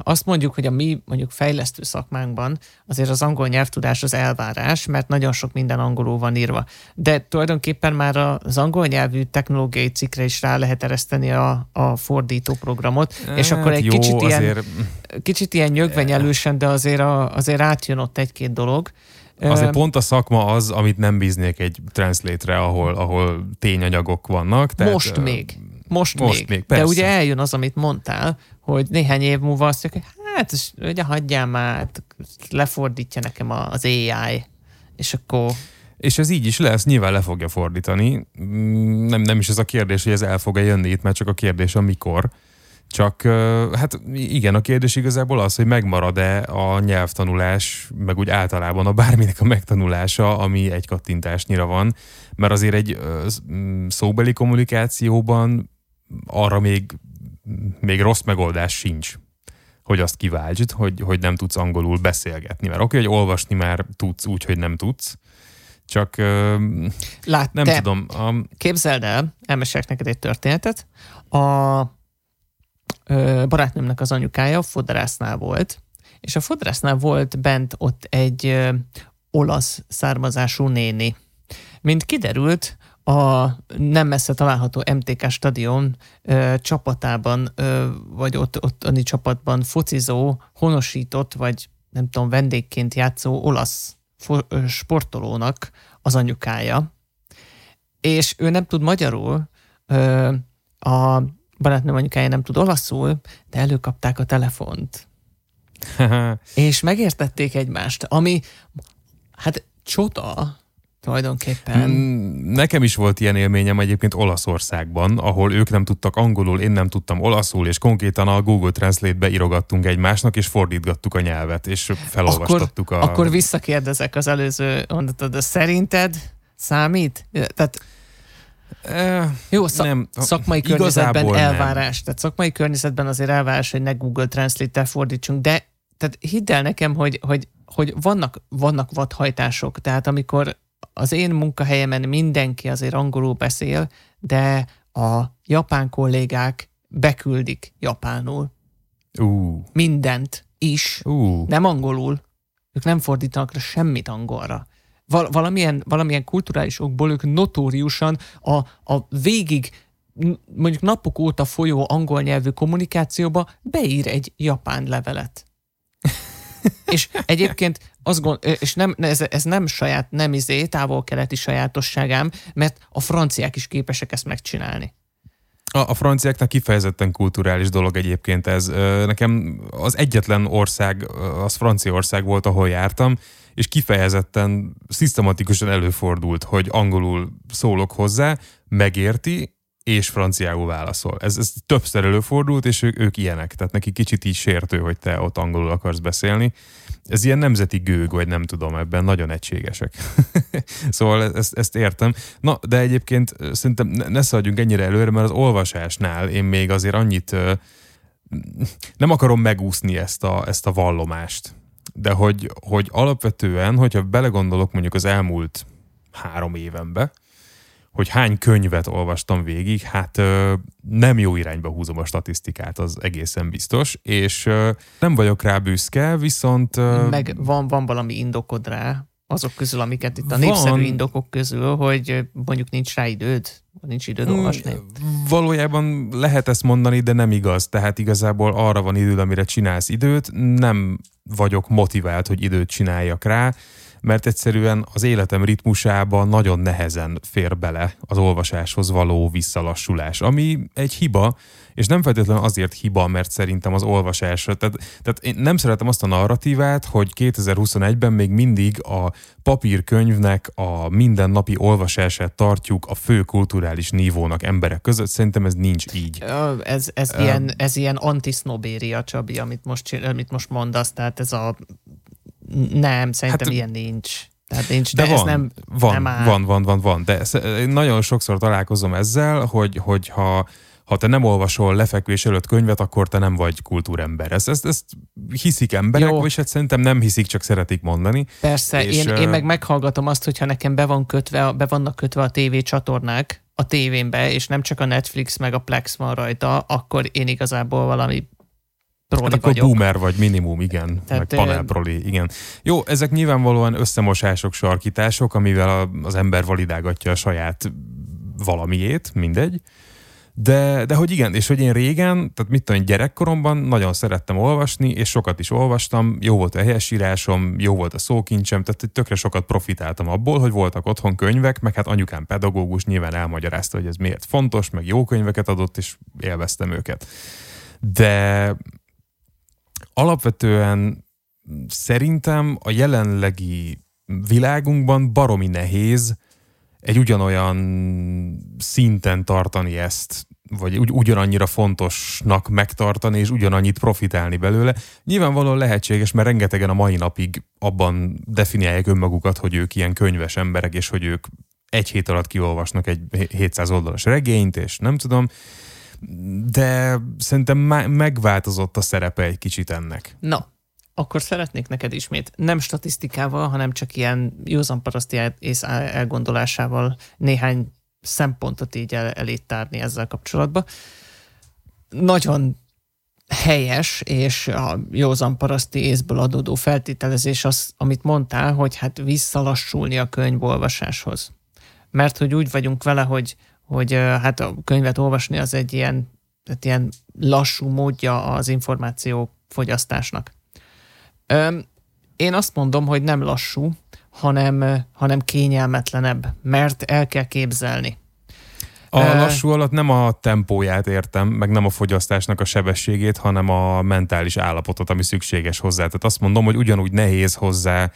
azt 0.02 0.26
mondjuk, 0.26 0.54
hogy 0.54 0.66
a 0.66 0.70
mi 0.70 1.02
mondjuk 1.04 1.30
fejlesztő 1.30 1.82
szakmánkban 1.82 2.58
azért 2.86 3.08
az 3.08 3.22
angol 3.22 3.48
nyelvtudás 3.48 4.02
az 4.02 4.14
elvárás, 4.14 4.86
mert 4.86 5.08
nagyon 5.08 5.32
sok 5.32 5.52
minden 5.52 5.78
angolul 5.78 6.18
van 6.18 6.36
írva. 6.36 6.64
De 6.94 7.26
tulajdonképpen 7.28 7.92
már 7.92 8.16
az 8.16 8.58
angol 8.58 8.86
nyelvű 8.86 9.22
technológiai 9.22 9.88
cikkre 9.88 10.24
is 10.24 10.42
rá 10.42 10.56
lehet 10.56 10.82
ereszteni 10.82 11.30
a, 11.30 11.68
a 11.72 11.96
fordító 11.96 12.54
programot, 12.60 13.14
hát 13.26 13.38
és 13.38 13.50
akkor 13.50 13.72
egy 13.72 13.84
jó, 13.84 13.92
kicsit, 13.92 14.22
azért... 14.22 14.42
ilyen, 14.42 14.64
kicsit 15.22 15.54
ilyen 15.54 15.70
nyögvenyelősen, 15.70 16.58
de 16.58 16.66
azért, 16.66 17.00
a, 17.00 17.34
azért 17.34 17.60
átjön 17.60 17.98
ott 17.98 18.18
egy-két 18.18 18.52
dolog. 18.52 18.90
Azért 19.40 19.70
pont 19.70 19.96
a 19.96 20.00
szakma 20.00 20.44
az, 20.44 20.70
amit 20.70 20.96
nem 20.96 21.18
bíznék 21.18 21.58
egy 21.58 21.78
translate-re, 21.92 22.58
ahol, 22.58 22.94
ahol 22.94 23.48
tényanyagok 23.58 24.26
vannak. 24.26 24.72
Tehát, 24.72 24.92
most 24.92 25.20
még. 25.20 25.58
Most, 25.92 26.18
most 26.18 26.38
még. 26.38 26.48
még 26.48 26.64
De 26.66 26.84
ugye 26.84 27.06
eljön 27.06 27.38
az, 27.38 27.54
amit 27.54 27.74
mondtál, 27.74 28.38
hogy 28.60 28.86
néhány 28.88 29.22
év 29.22 29.38
múlva 29.38 29.66
azt 29.66 29.82
mondjuk, 29.82 30.04
hogy 30.04 30.24
hát, 30.34 30.72
ugye 30.90 31.02
hagyjál 31.02 31.46
már, 31.46 31.76
hát 31.76 32.02
lefordítja 32.50 33.20
nekem 33.24 33.50
az 33.50 33.84
AI, 33.84 34.44
és 34.96 35.14
akkor... 35.14 35.52
És 35.96 36.18
ez 36.18 36.30
így 36.30 36.46
is 36.46 36.58
lesz, 36.58 36.84
nyilván 36.84 37.12
le 37.12 37.20
fogja 37.20 37.48
fordítani. 37.48 38.26
Mm, 38.42 39.06
nem, 39.06 39.20
nem 39.20 39.38
is 39.38 39.48
ez 39.48 39.58
a 39.58 39.64
kérdés, 39.64 40.04
hogy 40.04 40.12
ez 40.12 40.22
el 40.22 40.38
fog-e 40.38 40.62
jönni 40.62 40.88
itt, 40.88 41.02
mert 41.02 41.16
csak 41.16 41.28
a 41.28 41.34
kérdés 41.34 41.74
a 41.74 41.80
mikor. 41.80 42.30
Csak 42.86 43.22
hát 43.72 44.00
igen, 44.12 44.54
a 44.54 44.60
kérdés 44.60 44.96
igazából 44.96 45.40
az, 45.40 45.54
hogy 45.54 45.66
megmarad-e 45.66 46.38
a 46.38 46.80
nyelvtanulás, 46.80 47.88
meg 47.96 48.18
úgy 48.18 48.30
általában 48.30 48.86
a 48.86 48.92
bárminek 48.92 49.40
a 49.40 49.44
megtanulása, 49.44 50.38
ami 50.38 50.70
egy 50.70 50.86
kattintásnyira 50.86 51.66
van, 51.66 51.94
mert 52.36 52.52
azért 52.52 52.74
egy 52.74 52.98
mm, 53.52 53.86
szóbeli 53.88 54.32
kommunikációban 54.32 55.70
arra 56.26 56.60
még 56.60 56.98
még 57.80 58.00
rossz 58.00 58.20
megoldás 58.20 58.78
sincs, 58.78 59.14
hogy 59.82 60.00
azt 60.00 60.16
kiváltsd, 60.16 60.70
hogy, 60.70 61.00
hogy 61.00 61.20
nem 61.20 61.36
tudsz 61.36 61.56
angolul 61.56 61.98
beszélgetni. 61.98 62.68
Mert 62.68 62.80
oké, 62.80 62.98
okay, 62.98 63.08
hogy 63.08 63.18
olvasni 63.18 63.54
már 63.54 63.86
tudsz 63.96 64.26
úgy, 64.26 64.44
hogy 64.44 64.58
nem 64.58 64.76
tudsz, 64.76 65.18
csak 65.84 66.16
Lát, 67.24 67.52
nem 67.52 67.64
tudom. 67.64 68.06
A... 68.08 68.34
Képzeld 68.56 69.02
el, 69.02 69.36
elmesek 69.40 69.88
neked 69.88 70.06
egy 70.06 70.18
történetet. 70.18 70.86
A 71.28 71.82
ö, 73.04 73.44
barátnőmnek 73.48 74.00
az 74.00 74.12
anyukája 74.12 74.62
fodrásznál 74.62 75.36
volt, 75.36 75.82
és 76.20 76.36
a 76.36 76.40
fodrásznál 76.40 76.94
volt 76.94 77.40
bent 77.40 77.74
ott 77.78 78.06
egy 78.08 78.46
ö, 78.46 78.72
olasz 79.30 79.84
származású 79.88 80.68
néni. 80.68 81.16
Mint 81.80 82.04
kiderült, 82.04 82.76
a 83.04 83.46
nem 83.76 84.06
messze 84.06 84.34
található 84.34 84.82
MTK 84.94 85.30
stadion 85.30 85.96
ö, 86.22 86.54
csapatában, 86.60 87.48
ö, 87.54 87.88
vagy 88.08 88.36
ott, 88.36 88.62
ott 88.64 88.84
annyi 88.84 89.02
csapatban 89.02 89.62
focizó, 89.62 90.42
honosított, 90.54 91.34
vagy 91.34 91.68
nem 91.90 92.08
tudom, 92.08 92.28
vendégként 92.28 92.94
játszó 92.94 93.44
olasz 93.44 93.96
fo- 94.16 94.46
ö, 94.48 94.66
sportolónak 94.66 95.70
az 96.02 96.14
anyukája, 96.14 96.94
és 98.00 98.34
ő 98.38 98.50
nem 98.50 98.66
tud 98.66 98.82
magyarul, 98.82 99.48
ö, 99.86 100.32
a 100.78 101.22
barátnőm 101.58 101.94
anyukája 101.94 102.28
nem 102.28 102.42
tud 102.42 102.56
olaszul, 102.56 103.20
de 103.50 103.58
előkapták 103.58 104.18
a 104.18 104.24
telefont. 104.24 105.08
és 106.54 106.80
megértették 106.80 107.54
egymást, 107.54 108.04
ami 108.04 108.40
hát 109.36 109.64
csoda, 109.82 110.56
Tulajdonképpen. 111.02 111.90
Nekem 112.44 112.82
is 112.82 112.94
volt 112.94 113.20
ilyen 113.20 113.36
élményem 113.36 113.80
egyébként 113.80 114.14
Olaszországban, 114.14 115.18
ahol 115.18 115.52
ők 115.52 115.70
nem 115.70 115.84
tudtak 115.84 116.16
angolul, 116.16 116.60
én 116.60 116.70
nem 116.70 116.88
tudtam 116.88 117.20
olaszul, 117.20 117.66
és 117.66 117.78
konkrétan 117.78 118.28
a 118.28 118.42
Google 118.42 118.70
Translate-be 118.70 119.30
írogattunk 119.30 119.86
egymásnak, 119.86 120.36
és 120.36 120.46
fordítgattuk 120.46 121.14
a 121.14 121.20
nyelvet, 121.20 121.66
és 121.66 121.92
felolvastattuk 122.08 122.90
akkor, 122.90 123.08
a... 123.08 123.10
Akkor 123.10 123.30
visszakérdezek 123.30 124.16
az 124.16 124.26
előző 124.26 124.84
mondatod, 124.88 125.40
szerinted 125.40 126.16
számít? 126.56 127.26
Tehát 127.32 127.80
Uh, 128.84 129.24
Jó, 129.48 129.66
szak, 129.66 129.86
nem, 129.86 130.08
szakmai 130.10 130.60
környezetben 130.60 131.34
elvárás. 131.34 131.94
Nem. 131.94 132.04
Tehát 132.04 132.18
szakmai 132.18 132.52
környezetben 132.52 133.06
azért 133.06 133.30
elvárás, 133.30 133.70
hogy 133.70 133.82
ne 133.82 133.92
Google 133.92 134.26
Translate-tel 134.26 134.84
fordítsunk, 134.84 135.40
de 135.40 135.66
tehát 135.96 136.18
hidd 136.20 136.52
el 136.52 136.62
nekem, 136.62 136.94
hogy, 136.94 137.18
hogy, 137.22 137.48
hogy 137.64 137.94
vannak, 138.00 138.42
vannak 138.48 138.90
vadhajtások. 138.92 139.80
Tehát 139.80 140.06
amikor 140.06 140.56
az 140.92 141.12
én 141.12 141.30
munkahelyemen 141.30 142.08
mindenki 142.08 142.68
azért 142.68 142.94
angolul 142.94 143.32
beszél, 143.32 143.88
de 144.20 144.66
a 144.92 145.22
japán 145.46 145.88
kollégák 145.88 146.70
beküldik 146.88 147.74
japánul. 147.78 148.52
Uh. 149.18 149.64
Mindent 149.72 150.46
is. 150.58 151.00
Uh. 151.04 151.48
Nem 151.48 151.64
angolul. 151.64 152.20
Ők 152.72 152.84
nem 152.84 152.98
fordítanak 152.98 153.52
semmit 153.54 154.08
angolra. 154.08 154.66
Val- 155.06 155.32
valamilyen, 155.32 155.82
valamilyen 155.86 156.24
kulturális 156.24 156.80
okból 156.80 157.10
ők 157.10 157.22
notóriusan 157.22 158.18
a, 158.40 158.54
a 158.94 159.06
végig 159.22 159.70
mondjuk 160.54 160.82
napok 160.82 161.18
óta 161.18 161.44
folyó 161.44 161.86
angol 161.88 162.22
nyelvű 162.22 162.50
kommunikációba 162.50 163.50
beír 163.62 164.06
egy 164.06 164.32
japán 164.36 164.84
levelet. 164.84 165.44
és 166.86 167.08
egyébként 167.26 167.91
azt 168.02 168.20
gond, 168.20 168.38
és 168.58 168.74
nem, 168.74 168.94
ez, 168.98 169.20
ez 169.30 169.42
nem 169.42 169.66
saját, 169.66 170.10
nem 170.10 170.32
izé, 170.32 170.66
távol-keleti 170.66 171.36
sajátosságám, 171.36 172.30
mert 172.54 172.86
a 172.90 173.00
franciák 173.00 173.56
is 173.56 173.66
képesek 173.66 174.12
ezt 174.12 174.24
megcsinálni. 174.24 174.92
A, 175.74 175.78
a 175.78 175.94
franciáknak 175.94 176.48
kifejezetten 176.48 177.12
kulturális 177.12 177.68
dolog 177.68 177.96
egyébként 177.96 178.46
ez. 178.46 178.66
Nekem 179.06 179.60
az 179.70 179.98
egyetlen 179.98 180.46
ország, 180.46 181.10
az 181.44 181.54
Franciaország 181.54 182.24
volt, 182.24 182.46
ahol 182.46 182.68
jártam, 182.68 183.18
és 183.54 183.66
kifejezetten, 183.68 184.74
szisztematikusan 184.88 185.68
előfordult, 185.68 186.44
hogy 186.44 186.68
angolul 186.70 187.32
szólok 187.48 187.92
hozzá, 187.92 188.38
megérti, 188.68 189.56
és 189.82 190.08
franciául 190.08 190.66
válaszol. 190.66 191.16
Ez, 191.20 191.36
ez 191.36 191.52
többször 191.66 192.04
előfordult, 192.04 192.64
és 192.64 192.82
ők, 192.82 192.98
ők 192.98 193.16
ilyenek. 193.16 193.54
Tehát 193.54 193.72
neki 193.72 193.92
kicsit 193.92 194.24
így 194.24 194.34
sértő, 194.34 194.78
hogy 194.78 194.98
te 194.98 195.20
ott 195.20 195.38
angolul 195.38 195.70
akarsz 195.70 195.98
beszélni. 195.98 196.52
Ez 197.04 197.24
ilyen 197.24 197.38
nemzeti 197.38 197.78
gőg, 197.78 198.10
vagy 198.10 198.28
nem 198.28 198.42
tudom, 198.42 198.74
ebben 198.74 199.04
nagyon 199.04 199.30
egységesek. 199.30 199.94
szóval 200.90 201.34
ezt, 201.34 201.58
ezt 201.58 201.76
értem. 201.76 202.14
Na, 202.40 202.58
de 202.68 202.78
egyébként 202.78 203.34
szerintem 203.52 203.86
ne, 203.86 204.08
ne 204.08 204.22
szaladjunk 204.22 204.58
ennyire 204.58 204.84
előre, 204.84 205.10
mert 205.10 205.24
az 205.24 205.36
olvasásnál 205.36 206.28
én 206.28 206.44
még 206.44 206.70
azért 206.70 206.94
annyit 206.94 207.36
nem 208.96 209.10
akarom 209.10 209.40
megúszni 209.40 209.96
ezt 209.96 210.24
a, 210.24 210.44
ezt 210.46 210.66
a 210.66 210.72
vallomást. 210.72 211.54
De 211.94 212.10
hogy, 212.10 212.50
hogy 212.60 212.88
alapvetően, 212.90 213.76
hogyha 213.76 214.02
belegondolok 214.02 214.72
mondjuk 214.72 214.94
az 214.94 215.04
elmúlt 215.04 215.66
három 216.12 216.54
évenbe, 216.54 217.12
hogy 217.92 218.08
hány 218.08 218.38
könyvet 218.38 218.86
olvastam 218.86 219.44
végig, 219.44 219.80
hát 219.80 220.18
ö, 220.18 220.52
nem 220.88 221.18
jó 221.18 221.36
irányba 221.36 221.68
húzom 221.68 221.98
a 221.98 222.04
statisztikát, 222.04 222.78
az 222.78 222.98
egészen 223.00 223.50
biztos, 223.50 223.98
és 224.02 224.46
ö, 224.46 224.70
nem 224.98 225.14
vagyok 225.14 225.42
rá 225.42 225.58
büszke, 225.58 226.16
viszont... 226.16 226.76
Ö, 226.76 227.08
Meg 227.08 227.34
van, 227.36 227.68
van 227.68 227.86
valami 227.86 228.18
indokod 228.18 228.66
rá, 228.66 229.04
azok 229.26 229.54
közül, 229.54 229.80
amiket 229.80 230.18
itt 230.18 230.24
a 230.24 230.28
van, 230.28 230.38
népszerű 230.38 230.82
indokok 230.82 231.30
közül, 231.30 231.76
hogy 231.76 232.28
mondjuk 232.32 232.70
nincs 232.70 232.94
rá 232.94 233.06
időd, 233.06 233.48
nincs 233.80 234.06
időd 234.06 234.28
mm, 234.28 234.32
olvasni. 234.32 234.74
Valójában 235.28 236.08
lehet 236.10 236.48
ezt 236.48 236.62
mondani, 236.62 237.00
de 237.00 237.12
nem 237.12 237.30
igaz. 237.30 237.68
Tehát 237.68 237.98
igazából 237.98 238.52
arra 238.52 238.82
van 238.82 238.96
időd, 238.96 239.18
amire 239.18 239.44
csinálsz 239.44 239.88
időt. 239.88 240.30
Nem 240.32 240.98
vagyok 241.22 241.68
motivált, 241.68 242.26
hogy 242.26 242.42
időt 242.42 242.68
csináljak 242.68 243.24
rá 243.24 243.54
mert 244.02 244.26
egyszerűen 244.26 244.86
az 244.92 245.02
életem 245.02 245.44
ritmusába 245.44 246.24
nagyon 246.24 246.58
nehezen 246.58 247.18
fér 247.30 247.58
bele 247.58 247.94
az 248.00 248.18
olvasáshoz 248.18 248.90
való 248.90 249.28
visszalassulás, 249.28 250.20
ami 250.20 250.58
egy 250.74 250.92
hiba, 250.92 251.36
és 251.74 251.86
nem 251.86 252.02
feltétlenül 252.02 252.42
azért 252.42 252.72
hiba, 252.72 253.06
mert 253.06 253.30
szerintem 253.30 253.74
az 253.74 253.82
olvasás, 253.82 254.44
tehát, 254.44 254.76
tehát 255.02 255.18
én 255.20 255.34
nem 255.36 255.56
szeretem 255.56 255.88
azt 255.88 256.02
a 256.02 256.06
narratívát, 256.06 256.84
hogy 256.84 257.12
2021-ben 257.16 258.12
még 258.12 258.30
mindig 258.30 258.84
a 258.84 259.12
papírkönyvnek 259.42 260.50
a 260.54 260.88
mindennapi 260.88 261.54
olvasását 261.58 262.32
tartjuk 262.32 262.86
a 262.86 262.94
fő 262.94 263.22
kulturális 263.22 263.90
nívónak 263.90 264.42
emberek 264.42 264.80
között. 264.80 265.08
Szerintem 265.08 265.46
ez 265.46 265.54
nincs 265.54 265.94
így. 265.94 266.24
Ez, 266.64 266.90
ez, 266.94 267.12
um, 267.14 267.22
ilyen, 267.22 267.54
ez 267.56 267.76
ilyen 267.76 267.96
antisznobéria, 267.96 269.04
Csabi, 269.04 269.38
amit 269.38 269.64
most, 269.64 270.00
amit 270.04 270.30
most 270.30 270.50
mondasz, 270.50 270.92
tehát 270.92 271.20
ez 271.20 271.32
a 271.32 271.56
nem, 272.72 273.12
szerintem 273.12 273.46
hát, 273.46 273.56
ilyen 273.56 273.70
nincs. 273.70 274.26
Tehát 274.48 274.68
nincs, 274.68 274.94
de, 274.94 275.02
de 275.02 275.08
van, 275.08 275.18
ez 275.18 275.24
nem, 275.24 275.50
van, 275.64 275.92
nem 275.92 276.06
áll. 276.06 276.24
van, 276.24 276.44
van, 276.44 276.62
van, 276.62 276.80
van, 276.80 277.04
de 277.04 277.22
nagyon 277.66 278.02
sokszor 278.02 278.38
találkozom 278.38 278.94
ezzel, 278.94 279.44
hogy, 279.44 279.76
hogy 279.76 280.08
ha, 280.08 280.48
ha 280.84 280.96
te 280.96 281.06
nem 281.06 281.24
olvasol 281.24 281.74
lefekvés 281.74 282.26
előtt 282.26 282.46
könyvet, 282.46 282.80
akkor 282.80 283.08
te 283.08 283.18
nem 283.18 283.36
vagy 283.36 283.62
kultúrember. 283.62 284.32
Ezt, 284.32 284.48
ezt, 284.48 284.66
ezt 284.66 284.84
hiszik 285.42 285.72
emberek, 285.72 286.08
Jó. 286.08 286.26
és 286.26 286.36
hát 286.36 286.48
szerintem 286.48 286.80
nem 286.80 287.00
hiszik, 287.00 287.26
csak 287.26 287.42
szeretik 287.42 287.82
mondani. 287.82 288.26
Persze, 288.40 288.84
és, 288.84 289.04
én, 289.04 289.16
én 289.16 289.28
meg 289.28 289.44
meghallgatom 289.44 290.06
azt, 290.06 290.24
hogyha 290.24 290.44
nekem 290.44 290.74
be, 290.74 290.86
van 290.86 291.06
kötve, 291.06 291.52
be 291.52 291.66
vannak 291.66 291.96
kötve 291.96 292.22
a 292.22 292.30
tévé 292.30 292.62
csatornák 292.62 293.44
a 293.54 293.66
tévénbe, 293.66 294.32
és 294.32 294.46
nem 294.46 294.62
csak 294.62 294.80
a 294.80 294.84
Netflix 294.84 295.36
meg 295.36 295.54
a 295.54 295.58
Plex 295.58 295.96
van 295.96 296.14
rajta, 296.14 296.58
akkor 296.58 297.08
én 297.12 297.28
igazából 297.28 297.86
valami 297.86 298.28
proli 299.16 299.32
hát 299.32 299.40
akkor 299.40 299.52
vagyok. 299.52 299.66
boomer 299.66 299.98
vagy 299.98 300.14
minimum, 300.18 300.60
igen. 300.60 301.02
Tehát, 301.06 301.30
meg 301.30 301.40
panel 301.40 301.62
proli, 301.62 302.06
igen. 302.06 302.30
Jó, 302.62 302.86
ezek 302.86 303.10
nyilvánvalóan 303.10 303.74
összemosások, 303.74 304.52
sarkítások, 304.52 305.34
amivel 305.34 305.68
a, 305.68 305.90
az 306.02 306.14
ember 306.14 306.44
validálgatja 306.44 307.10
a 307.10 307.14
saját 307.14 307.72
valamiét, 308.44 309.10
mindegy. 309.14 309.60
De, 310.34 310.84
de 310.84 310.94
hogy 310.94 311.10
igen, 311.10 311.34
és 311.34 311.46
hogy 311.46 311.60
én 311.60 311.72
régen, 311.72 312.34
tehát 312.34 312.50
mit 312.50 312.62
tudom, 312.62 312.84
gyerekkoromban 312.84 313.56
nagyon 313.56 313.92
szerettem 313.92 314.38
olvasni, 314.38 314.90
és 314.90 315.08
sokat 315.08 315.38
is 315.40 315.50
olvastam, 315.50 316.18
jó 316.20 316.36
volt 316.36 316.54
a 316.54 316.58
helyesírásom, 316.58 317.54
jó 317.58 317.74
volt 317.74 317.94
a 317.94 317.98
szókincsem, 317.98 318.62
tehát 318.62 318.92
tökre 318.92 319.14
sokat 319.14 319.44
profitáltam 319.44 320.08
abból, 320.08 320.38
hogy 320.38 320.50
voltak 320.50 320.86
otthon 320.86 321.16
könyvek, 321.16 321.60
meg 321.60 321.74
hát 321.74 321.86
anyukám 321.86 322.26
pedagógus 322.26 322.84
nyilván 322.84 323.14
elmagyarázta, 323.14 323.76
hogy 323.76 323.86
ez 323.86 323.96
miért 323.96 324.24
fontos, 324.24 324.70
meg 324.70 324.86
jó 324.86 325.04
könyveket 325.04 325.48
adott, 325.48 325.76
és 325.76 325.96
élveztem 326.20 326.72
őket. 326.72 327.06
De 327.80 328.56
alapvetően 329.92 331.04
szerintem 331.68 332.58
a 332.62 332.70
jelenlegi 332.70 333.78
világunkban 334.28 335.12
baromi 335.12 335.46
nehéz 335.46 336.16
egy 336.80 336.98
ugyanolyan 336.98 337.56
szinten 338.58 339.24
tartani 339.24 339.78
ezt, 339.78 340.26
vagy 340.58 340.78
ugy, 340.78 340.90
ugyanannyira 340.92 341.46
fontosnak 341.46 342.48
megtartani, 342.48 343.18
és 343.18 343.30
ugyanannyit 343.30 343.78
profitálni 343.78 344.36
belőle. 344.36 344.74
Nyilvánvalóan 345.04 345.58
lehetséges, 345.58 346.12
mert 346.12 346.26
rengetegen 346.26 346.70
a 346.70 346.74
mai 346.74 346.96
napig 346.96 347.42
abban 347.58 348.20
definiálják 348.26 348.86
önmagukat, 348.86 349.38
hogy 349.38 349.54
ők 349.54 349.74
ilyen 349.74 349.92
könyves 349.92 350.36
emberek, 350.36 350.74
és 350.74 350.88
hogy 350.88 351.04
ők 351.04 351.26
egy 351.68 351.90
hét 351.90 352.08
alatt 352.08 352.26
kiolvasnak 352.26 352.86
egy 352.86 353.00
700 353.30 353.70
oldalas 353.70 354.04
regényt, 354.04 354.56
és 354.56 354.78
nem 354.78 354.96
tudom 354.96 355.28
de 356.50 357.00
szerintem 357.18 357.58
megváltozott 357.90 358.76
a 358.76 358.80
szerepe 358.80 359.22
egy 359.22 359.38
kicsit 359.38 359.70
ennek. 359.70 360.16
Na, 360.20 360.52
akkor 360.94 361.22
szeretnék 361.22 361.68
neked 361.68 361.92
ismét 361.92 362.32
nem 362.36 362.58
statisztikával, 362.58 363.48
hanem 363.48 363.72
csak 363.72 363.96
ilyen 363.96 364.40
józan 364.44 364.82
paraszti 364.82 365.20
ész 365.38 365.62
elgondolásával 365.62 366.96
néhány 367.16 367.72
szempontot 368.00 368.74
így 368.74 368.94
el, 368.94 369.12
tárni 369.46 369.80
ezzel 369.80 370.06
kapcsolatban. 370.06 370.64
Nagyon 371.88 372.56
helyes 373.28 374.00
és 374.00 374.48
a 374.48 374.80
józan 374.90 375.36
paraszti 375.36 375.84
észből 375.84 376.18
adódó 376.18 376.54
feltételezés 376.54 377.44
az, 377.44 377.72
amit 377.76 378.02
mondtál, 378.02 378.54
hogy 378.54 378.76
hát 378.76 378.98
visszalassulni 378.98 379.98
a 379.98 380.08
könyvolvasáshoz. 380.08 381.32
Mert 381.90 382.18
hogy 382.18 382.34
úgy 382.34 382.50
vagyunk 382.50 382.82
vele, 382.82 383.02
hogy 383.02 383.36
hogy 383.72 383.92
hát 383.92 384.40
a 384.40 384.54
könyvet 384.64 384.98
olvasni 384.98 385.38
az 385.38 385.54
egy 385.54 385.72
ilyen, 385.72 386.10
tehát 386.44 386.64
ilyen 386.64 386.88
lassú 387.20 387.68
módja 387.68 388.24
az 388.24 388.48
információ 388.48 389.36
fogyasztásnak. 389.48 390.32
Én 392.16 392.34
azt 392.34 392.54
mondom, 392.54 392.86
hogy 392.86 393.02
nem 393.02 393.22
lassú, 393.22 393.70
hanem, 394.10 394.84
hanem 394.92 395.20
kényelmetlenebb, 395.20 396.26
mert 396.42 396.82
el 396.82 397.06
kell 397.06 397.24
képzelni. 397.24 398.00
A 398.90 398.98
lassú 398.98 399.48
alatt 399.48 399.70
nem 399.70 399.90
a 399.90 400.12
tempóját 400.12 400.86
értem, 400.86 401.28
meg 401.28 401.50
nem 401.50 401.64
a 401.64 401.70
fogyasztásnak 401.70 402.40
a 402.40 402.44
sebességét, 402.44 403.16
hanem 403.16 403.48
a 403.48 403.82
mentális 403.82 404.36
állapotot, 404.36 404.90
ami 404.90 405.02
szükséges 405.02 405.58
hozzá. 405.58 405.86
Tehát 405.86 406.04
azt 406.04 406.20
mondom, 406.20 406.44
hogy 406.44 406.56
ugyanúgy 406.56 406.92
nehéz 406.92 407.34
hozzá 407.34 407.90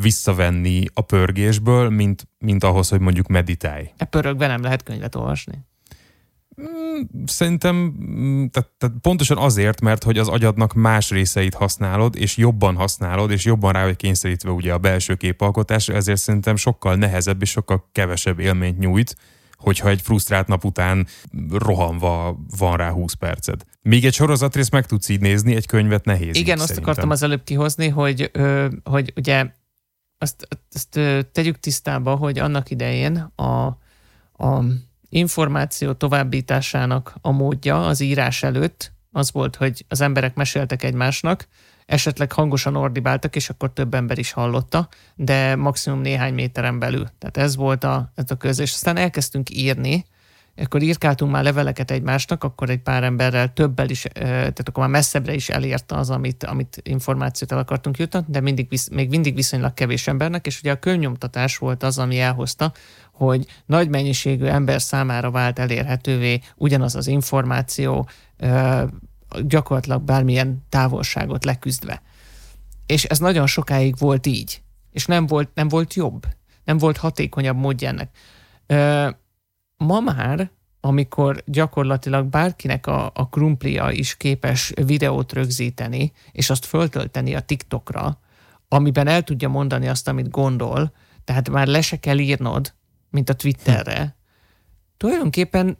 visszavenni 0.00 0.84
a 0.94 1.00
pörgésből, 1.00 1.88
mint, 1.90 2.28
mint 2.38 2.64
ahhoz, 2.64 2.88
hogy 2.88 3.00
mondjuk 3.00 3.26
meditálj. 3.26 3.90
E 3.96 4.04
pörögve 4.04 4.46
nem 4.46 4.62
lehet 4.62 4.82
könyvet 4.82 5.14
olvasni? 5.14 5.64
Mm, 6.62 7.00
szerintem 7.26 7.76
mm, 7.76 8.44
tehát, 8.46 8.70
tehát 8.78 8.96
pontosan 9.00 9.38
azért, 9.38 9.80
mert 9.80 10.02
hogy 10.02 10.18
az 10.18 10.28
agyadnak 10.28 10.74
más 10.74 11.10
részeit 11.10 11.54
használod, 11.54 12.16
és 12.16 12.36
jobban 12.36 12.76
használod, 12.76 13.30
és 13.30 13.44
jobban 13.44 13.72
rá 13.72 13.84
vagy 13.84 13.96
kényszerítve 13.96 14.50
ugye 14.50 14.72
a 14.72 14.78
belső 14.78 15.14
képalkotásra, 15.14 15.94
ezért 15.94 16.20
szerintem 16.20 16.56
sokkal 16.56 16.94
nehezebb 16.94 17.42
és 17.42 17.50
sokkal 17.50 17.88
kevesebb 17.92 18.38
élményt 18.38 18.78
nyújt, 18.78 19.16
hogyha 19.52 19.88
egy 19.88 20.00
frusztrált 20.00 20.46
nap 20.46 20.64
után 20.64 21.06
rohanva 21.50 22.38
van 22.58 22.76
rá 22.76 22.90
20 22.90 23.12
perced. 23.12 23.62
Még 23.82 24.04
egy 24.04 24.14
sorozatrészt 24.14 24.70
meg 24.70 24.86
tudsz 24.86 25.08
így 25.08 25.20
nézni, 25.20 25.54
egy 25.54 25.66
könyvet 25.66 26.04
nehéz. 26.04 26.36
Igen, 26.36 26.58
azt 26.58 26.66
szerintem. 26.66 26.90
akartam 26.90 27.10
az 27.10 27.22
előbb 27.22 27.44
kihozni, 27.44 27.88
hogy, 27.88 28.30
hogy 28.84 29.12
ugye 29.16 29.46
azt, 30.18 30.48
azt 30.72 31.00
tegyük 31.32 31.58
tisztába, 31.60 32.14
hogy 32.14 32.38
annak 32.38 32.70
idején 32.70 33.16
a, 33.34 33.66
a 34.44 34.64
információ 35.08 35.92
továbbításának 35.92 37.14
a 37.20 37.30
módja 37.30 37.86
az 37.86 38.00
írás 38.00 38.42
előtt 38.42 38.92
az 39.12 39.32
volt, 39.32 39.56
hogy 39.56 39.84
az 39.88 40.00
emberek 40.00 40.34
meséltek 40.34 40.82
egymásnak, 40.82 41.48
esetleg 41.86 42.32
hangosan 42.32 42.76
ordibáltak, 42.76 43.36
és 43.36 43.48
akkor 43.48 43.72
több 43.72 43.94
ember 43.94 44.18
is 44.18 44.32
hallotta, 44.32 44.88
de 45.14 45.56
maximum 45.56 46.00
néhány 46.00 46.34
méteren 46.34 46.78
belül. 46.78 47.08
Tehát 47.18 47.36
ez 47.36 47.56
volt 47.56 47.84
a, 47.84 48.12
ez 48.14 48.30
a 48.30 48.36
köz. 48.36 48.58
És 48.58 48.72
aztán 48.72 48.96
elkezdtünk 48.96 49.50
írni, 49.50 50.06
akkor 50.56 50.82
írkáltunk 50.82 51.32
már 51.32 51.44
leveleket 51.44 51.90
egymásnak, 51.90 52.44
akkor 52.44 52.70
egy 52.70 52.80
pár 52.80 53.04
emberrel 53.04 53.52
többel 53.52 53.88
is, 53.88 54.02
tehát 54.12 54.68
akkor 54.68 54.82
már 54.82 54.92
messzebbre 54.92 55.34
is 55.34 55.48
elérte 55.48 55.94
az, 55.94 56.10
amit, 56.10 56.44
amit 56.44 56.80
információt 56.82 57.52
el 57.52 57.58
akartunk 57.58 57.98
jutni, 57.98 58.20
de 58.26 58.40
mindig, 58.40 58.68
még 58.90 59.08
mindig 59.08 59.34
viszonylag 59.34 59.74
kevés 59.74 60.06
embernek, 60.06 60.46
és 60.46 60.58
ugye 60.58 60.72
a 60.72 60.78
könyvnyomtatás 60.78 61.56
volt 61.56 61.82
az, 61.82 61.98
ami 61.98 62.20
elhozta, 62.20 62.72
hogy 63.12 63.46
nagy 63.66 63.88
mennyiségű 63.88 64.44
ember 64.44 64.82
számára 64.82 65.30
vált 65.30 65.58
elérhetővé 65.58 66.40
ugyanaz 66.56 66.94
az 66.94 67.06
információ, 67.06 68.08
gyakorlatilag 69.40 70.02
bármilyen 70.02 70.66
távolságot 70.68 71.44
leküzdve. 71.44 72.02
És 72.86 73.04
ez 73.04 73.18
nagyon 73.18 73.46
sokáig 73.46 73.98
volt 73.98 74.26
így. 74.26 74.62
És 74.92 75.06
nem 75.06 75.26
volt, 75.26 75.50
nem 75.54 75.68
volt 75.68 75.94
jobb. 75.94 76.26
Nem 76.64 76.78
volt 76.78 76.96
hatékonyabb 76.96 77.56
módja 77.56 77.88
ennek. 77.88 78.10
Ma 79.76 80.00
már, 80.00 80.50
amikor 80.80 81.42
gyakorlatilag 81.46 82.26
bárkinek 82.26 82.86
a, 82.86 83.10
a 83.14 83.28
krumplia 83.28 83.90
is 83.90 84.16
képes 84.16 84.72
videót 84.84 85.32
rögzíteni, 85.32 86.12
és 86.32 86.50
azt 86.50 86.64
föltölteni 86.64 87.34
a 87.34 87.40
TikTokra, 87.40 88.20
amiben 88.68 89.06
el 89.06 89.22
tudja 89.22 89.48
mondani 89.48 89.88
azt, 89.88 90.08
amit 90.08 90.30
gondol, 90.30 90.92
tehát 91.24 91.50
már 91.50 91.66
le 91.66 91.80
se 91.80 91.96
kell 91.96 92.18
írnod, 92.18 92.74
mint 93.10 93.28
a 93.28 93.34
Twitterre, 93.34 94.00
hm. 94.00 94.06
tulajdonképpen 94.96 95.78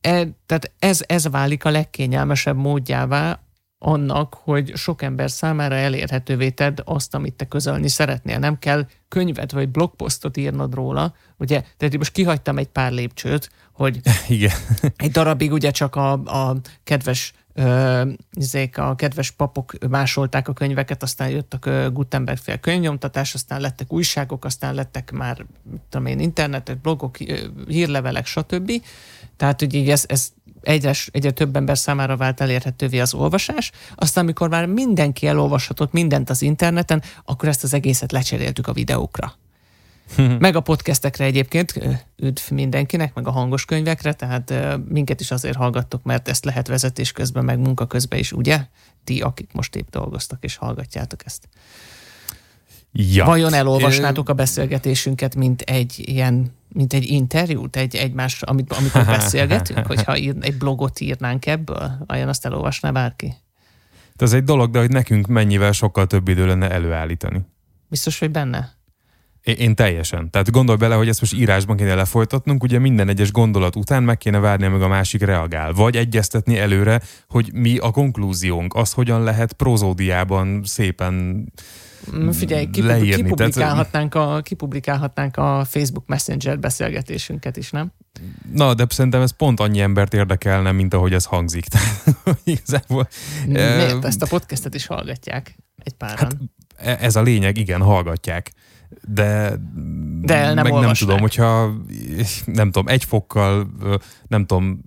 e, 0.00 0.10
tehát 0.46 0.72
ez, 0.78 1.00
ez 1.06 1.28
válik 1.28 1.64
a 1.64 1.70
legkényelmesebb 1.70 2.56
módjává 2.56 3.42
annak, 3.78 4.34
hogy 4.34 4.76
sok 4.76 5.02
ember 5.02 5.30
számára 5.30 5.74
elérhetővé 5.74 6.50
tedd 6.50 6.80
azt, 6.84 7.14
amit 7.14 7.34
te 7.34 7.44
közölni 7.44 7.88
szeretnél. 7.88 8.38
Nem 8.38 8.58
kell 8.58 8.86
könyvet 9.08 9.52
vagy 9.52 9.68
blogposztot 9.68 10.36
írnod 10.36 10.74
róla, 10.74 11.14
ugye, 11.36 11.62
tehát 11.76 11.96
most 11.96 12.12
kihagytam 12.12 12.58
egy 12.58 12.68
pár 12.68 12.92
lépcsőt, 12.92 13.50
hogy 13.72 14.00
Igen. 14.28 14.52
egy 14.96 15.10
darabig 15.10 15.52
ugye 15.52 15.70
csak 15.70 15.96
a, 15.96 16.12
a 16.12 16.56
kedves 16.84 17.32
ezek 18.32 18.76
a 18.76 18.94
kedves 18.94 19.30
papok 19.30 19.88
másolták 19.88 20.48
a 20.48 20.52
könyveket, 20.52 21.02
aztán 21.02 21.28
jöttek 21.28 21.66
a 21.66 21.90
Gutenberg 21.90 22.38
fél 22.38 22.58
könyvnyomtatás, 22.58 23.34
aztán 23.34 23.60
lettek 23.60 23.92
újságok, 23.92 24.44
aztán 24.44 24.74
lettek 24.74 25.10
már, 25.10 25.46
tudom 25.88 26.06
én, 26.06 26.20
internetek, 26.20 26.80
blogok, 26.80 27.16
hírlevelek, 27.66 28.26
stb. 28.26 28.72
Tehát 29.36 29.62
ugye 29.62 29.92
ez, 29.92 30.04
ez 30.06 30.28
egyre, 30.62 30.94
egyre 31.10 31.30
több 31.30 31.56
ember 31.56 31.78
számára 31.78 32.16
vált 32.16 32.40
elérhetővé 32.40 32.98
az 32.98 33.14
olvasás, 33.14 33.70
aztán 33.94 34.24
amikor 34.24 34.48
már 34.48 34.66
mindenki 34.66 35.26
elolvashatott 35.26 35.92
mindent 35.92 36.30
az 36.30 36.42
interneten, 36.42 37.02
akkor 37.24 37.48
ezt 37.48 37.64
az 37.64 37.74
egészet 37.74 38.12
lecseréltük 38.12 38.66
a 38.66 38.72
videókra. 38.72 39.34
meg 40.38 40.56
a 40.56 40.60
podcastekre 40.60 41.24
egyébként, 41.24 41.74
üdv 42.16 42.50
mindenkinek, 42.50 43.14
meg 43.14 43.26
a 43.26 43.30
hangos 43.30 43.64
könyvekre, 43.64 44.12
tehát 44.12 44.54
minket 44.88 45.20
is 45.20 45.30
azért 45.30 45.56
hallgattok, 45.56 46.02
mert 46.02 46.28
ezt 46.28 46.44
lehet 46.44 46.66
vezetés 46.66 47.12
közben, 47.12 47.44
meg 47.44 47.58
munka 47.58 47.86
közben 47.86 48.18
is, 48.18 48.32
ugye? 48.32 48.60
Ti, 49.04 49.20
akik 49.20 49.50
most 49.52 49.76
épp 49.76 49.90
dolgoztak 49.90 50.44
és 50.44 50.56
hallgatjátok 50.56 51.24
ezt. 51.24 51.48
Ja. 52.92 53.24
Vajon 53.24 53.52
elolvasnátok 53.52 54.28
a 54.28 54.32
beszélgetésünket, 54.32 55.34
mint 55.34 55.60
egy 55.60 55.94
ilyen, 55.98 56.52
mint 56.68 56.92
egy 56.92 57.10
interjút, 57.10 57.76
egy 57.76 57.94
egymás, 57.94 58.42
amit, 58.42 58.72
amikor 58.72 59.04
beszélgetünk, 59.18 59.86
hogyha 59.86 60.16
ír, 60.16 60.34
egy 60.40 60.58
blogot 60.58 61.00
írnánk 61.00 61.46
ebből, 61.46 61.92
vajon 62.06 62.28
azt 62.28 62.46
elolvasná 62.46 62.90
bárki? 62.90 63.34
Ez 64.16 64.32
egy 64.32 64.44
dolog, 64.44 64.70
de 64.70 64.78
hogy 64.78 64.90
nekünk 64.90 65.26
mennyivel 65.26 65.72
sokkal 65.72 66.06
több 66.06 66.28
idő 66.28 66.46
lenne 66.46 66.70
előállítani. 66.70 67.40
Biztos, 67.88 68.18
hogy 68.18 68.30
benne? 68.30 68.77
Én, 69.56 69.74
teljesen. 69.74 70.30
Tehát 70.30 70.50
gondolj 70.50 70.78
bele, 70.78 70.94
hogy 70.94 71.08
ezt 71.08 71.20
most 71.20 71.34
írásban 71.34 71.76
kéne 71.76 71.94
lefolytatnunk, 71.94 72.62
ugye 72.62 72.78
minden 72.78 73.08
egyes 73.08 73.32
gondolat 73.32 73.76
után 73.76 74.02
meg 74.02 74.18
kéne 74.18 74.38
várni, 74.38 74.64
amíg 74.64 74.80
a 74.80 74.88
másik 74.88 75.22
reagál. 75.22 75.72
Vagy 75.72 75.96
egyeztetni 75.96 76.58
előre, 76.58 77.00
hogy 77.28 77.50
mi 77.52 77.78
a 77.78 77.90
konklúziónk, 77.90 78.74
az 78.74 78.92
hogyan 78.92 79.22
lehet 79.22 79.52
prozódiában 79.52 80.60
szépen 80.64 81.44
figyelj, 82.30 82.70
kipublikálhatnánk, 82.70 83.14
kipublikálhatnánk, 83.14 84.14
a, 84.14 84.40
kipublikálhatnánk 84.42 85.36
a 85.36 85.64
Facebook 85.64 86.06
Messenger 86.06 86.58
beszélgetésünket 86.58 87.56
is, 87.56 87.70
nem? 87.70 87.92
Na, 88.52 88.74
de 88.74 88.86
szerintem 88.88 89.20
ez 89.20 89.36
pont 89.36 89.60
annyi 89.60 89.80
embert 89.80 90.14
érdekelne, 90.14 90.72
mint 90.72 90.94
ahogy 90.94 91.12
ez 91.12 91.24
hangzik. 91.24 91.64
igazából, 92.44 93.08
Miért? 93.46 94.04
Ezt 94.04 94.22
a 94.22 94.26
podcastet 94.26 94.74
is 94.74 94.86
hallgatják 94.86 95.56
egy 95.82 95.92
páran. 95.92 96.16
Hát, 96.16 96.36
e- 96.76 97.04
ez 97.04 97.16
a 97.16 97.22
lényeg, 97.22 97.56
igen, 97.56 97.80
hallgatják. 97.80 98.52
De, 99.10 99.58
de 100.22 100.54
nem 100.54 100.64
meg 100.64 100.72
nem 100.72 100.92
tudom, 100.92 101.18
hogyha 101.18 101.74
nem 102.44 102.70
tudom, 102.70 102.88
egy 102.88 103.04
fokkal, 103.04 103.70
nem 104.28 104.46
tudom, 104.46 104.80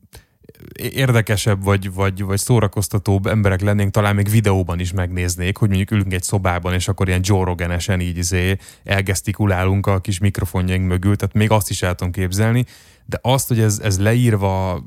érdekesebb 0.73 1.63
vagy, 1.63 1.93
vagy, 1.93 2.23
vagy 2.23 2.37
szórakoztatóbb 2.37 3.25
emberek 3.25 3.61
lennénk, 3.61 3.91
talán 3.91 4.15
még 4.15 4.29
videóban 4.29 4.79
is 4.79 4.91
megnéznék, 4.91 5.57
hogy 5.57 5.67
mondjuk 5.67 5.91
ülünk 5.91 6.13
egy 6.13 6.23
szobában, 6.23 6.73
és 6.73 6.87
akkor 6.87 7.07
ilyen 7.07 7.21
Joe 7.23 7.43
Rogan-esen 7.43 7.99
így 7.99 8.17
izé 8.17 8.57
elgesztikulálunk 8.83 9.87
a 9.87 9.99
kis 9.99 10.19
mikrofonjaink 10.19 10.87
mögül, 10.87 11.15
tehát 11.15 11.35
még 11.35 11.51
azt 11.51 11.69
is 11.69 11.81
el 11.81 11.95
tudom 11.95 12.13
képzelni, 12.13 12.65
de 13.05 13.19
azt, 13.21 13.47
hogy 13.47 13.59
ez, 13.59 13.79
ez 13.83 13.99
leírva 13.99 14.83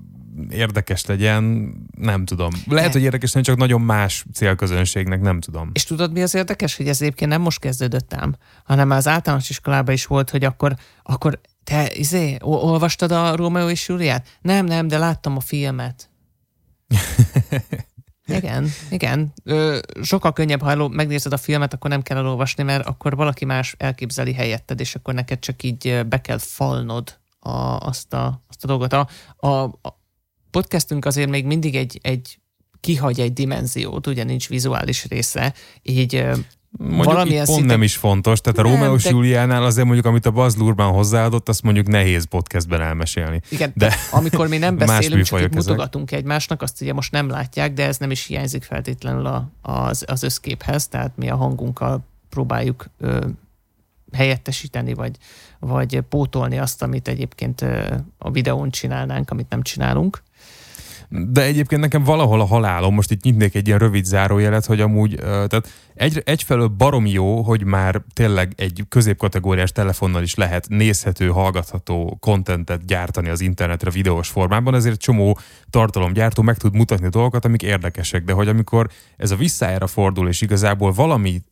érdekes 0.50 1.06
legyen, 1.06 1.72
nem 1.98 2.24
tudom. 2.24 2.50
Lehet, 2.66 2.92
hogy 2.92 3.02
érdekes 3.02 3.28
legyen, 3.28 3.42
csak 3.42 3.56
nagyon 3.56 3.80
más 3.80 4.24
célközönségnek, 4.32 5.20
nem 5.20 5.40
tudom. 5.40 5.70
És 5.72 5.84
tudod, 5.84 6.12
mi 6.12 6.22
az 6.22 6.34
érdekes, 6.34 6.76
hogy 6.76 6.88
ez 6.88 7.02
egyébként 7.02 7.30
nem 7.30 7.40
most 7.40 7.60
kezdődött 7.60 8.14
ám, 8.14 8.36
hanem 8.64 8.90
az 8.90 9.08
általános 9.08 9.50
iskolában 9.50 9.94
is 9.94 10.06
volt, 10.06 10.30
hogy 10.30 10.44
akkor, 10.44 10.76
akkor 11.02 11.40
te, 11.64 11.90
izé, 11.94 12.36
olvastad 12.40 13.12
a 13.12 13.36
Rómeó 13.36 13.68
és 13.68 13.88
Júliát? 13.88 14.38
Nem, 14.40 14.66
nem, 14.66 14.88
de 14.88 14.98
láttam 14.98 15.36
a 15.36 15.40
filmet. 15.40 16.10
igen, 18.26 18.68
igen. 18.90 19.32
Ö, 19.44 19.78
sokkal 20.02 20.32
könnyebb, 20.32 20.62
ha 20.62 20.88
megnézed 20.88 21.32
a 21.32 21.36
filmet, 21.36 21.74
akkor 21.74 21.90
nem 21.90 22.02
kell 22.02 22.16
elolvasni, 22.16 22.62
mert 22.62 22.86
akkor 22.86 23.16
valaki 23.16 23.44
más 23.44 23.74
elképzeli 23.78 24.32
helyetted, 24.32 24.80
és 24.80 24.94
akkor 24.94 25.14
neked 25.14 25.38
csak 25.38 25.62
így 25.62 26.06
be 26.06 26.20
kell 26.20 26.38
falnod 26.38 27.18
a, 27.38 27.78
azt, 27.78 28.12
a, 28.12 28.42
azt 28.48 28.64
a 28.64 28.66
dolgot. 28.66 28.92
A, 28.92 29.08
a, 29.36 29.48
a 29.48 30.02
podcastünk 30.54 31.04
azért 31.04 31.30
még 31.30 31.44
mindig 31.46 31.74
egy, 31.74 31.98
egy 32.02 32.38
kihagy 32.80 33.20
egy 33.20 33.32
dimenziót, 33.32 34.06
ugye 34.06 34.24
nincs 34.24 34.48
vizuális 34.48 35.04
része, 35.04 35.54
így 35.82 36.26
Mondjuk 36.78 37.04
Valamilyen 37.04 37.40
itt 37.40 37.46
pont 37.46 37.58
szinte... 37.58 37.72
nem 37.72 37.82
is 37.82 37.96
fontos, 37.96 38.40
tehát 38.40 38.58
a 38.58 38.62
Rómeó 38.62 38.96
de... 38.96 39.10
Júliánál 39.10 39.64
azért 39.64 39.84
mondjuk, 39.84 40.06
amit 40.06 40.26
a 40.26 40.30
Baz 40.30 40.56
Lurban 40.56 40.92
hozzáadott, 40.92 41.48
azt 41.48 41.62
mondjuk 41.62 41.86
nehéz 41.86 42.24
podcastben 42.24 42.80
elmesélni. 42.80 43.40
Igen, 43.48 43.72
de 43.74 43.94
amikor 44.10 44.48
mi 44.48 44.58
nem 44.58 44.76
beszélünk, 44.86 45.24
csak 45.24 45.40
itt 45.40 45.54
mutogatunk 45.54 46.12
egymásnak, 46.12 46.62
azt 46.62 46.80
ugye 46.80 46.92
most 46.92 47.12
nem 47.12 47.28
látják, 47.28 47.72
de 47.72 47.86
ez 47.86 47.98
nem 47.98 48.10
is 48.10 48.26
hiányzik 48.26 48.62
feltétlenül 48.62 49.26
a, 49.26 49.50
az, 49.62 50.04
az 50.06 50.22
összképhez, 50.22 50.88
tehát 50.88 51.12
mi 51.16 51.30
a 51.30 51.36
hangunkkal 51.36 52.04
próbáljuk 52.28 52.86
ö, 52.98 53.26
helyettesíteni, 54.12 54.94
vagy, 54.94 55.16
vagy 55.58 56.00
pótolni 56.00 56.58
azt, 56.58 56.82
amit 56.82 57.08
egyébként 57.08 57.62
ö, 57.62 57.94
a 58.18 58.30
videón 58.30 58.70
csinálnánk, 58.70 59.30
amit 59.30 59.48
nem 59.48 59.62
csinálunk. 59.62 60.22
De 61.16 61.42
egyébként 61.42 61.80
nekem 61.80 62.04
valahol 62.04 62.40
a 62.40 62.46
halálom, 62.46 62.94
most 62.94 63.10
itt 63.10 63.22
nyitnék 63.22 63.54
egy 63.54 63.66
ilyen 63.66 63.78
rövid 63.78 64.04
zárójelet, 64.04 64.64
hogy 64.64 64.80
amúgy, 64.80 65.14
tehát 65.14 65.68
egy, 65.94 66.22
egyfelől 66.24 66.66
barom 66.66 67.06
jó, 67.06 67.42
hogy 67.42 67.64
már 67.64 68.02
tényleg 68.12 68.52
egy 68.56 68.84
középkategóriás 68.88 69.72
telefonnal 69.72 70.22
is 70.22 70.34
lehet 70.34 70.68
nézhető, 70.68 71.28
hallgatható 71.28 72.16
kontentet 72.20 72.86
gyártani 72.86 73.28
az 73.28 73.40
internetre 73.40 73.90
videós 73.90 74.28
formában, 74.28 74.74
ezért 74.74 75.00
csomó 75.00 75.38
tartalomgyártó 75.70 76.42
meg 76.42 76.56
tud 76.56 76.74
mutatni 76.74 77.08
dolgokat, 77.08 77.44
amik 77.44 77.62
érdekesek, 77.62 78.24
de 78.24 78.32
hogy 78.32 78.48
amikor 78.48 78.88
ez 79.16 79.30
a 79.30 79.36
visszájára 79.36 79.86
fordul, 79.86 80.28
és 80.28 80.40
igazából 80.40 80.92
valami, 80.92 81.42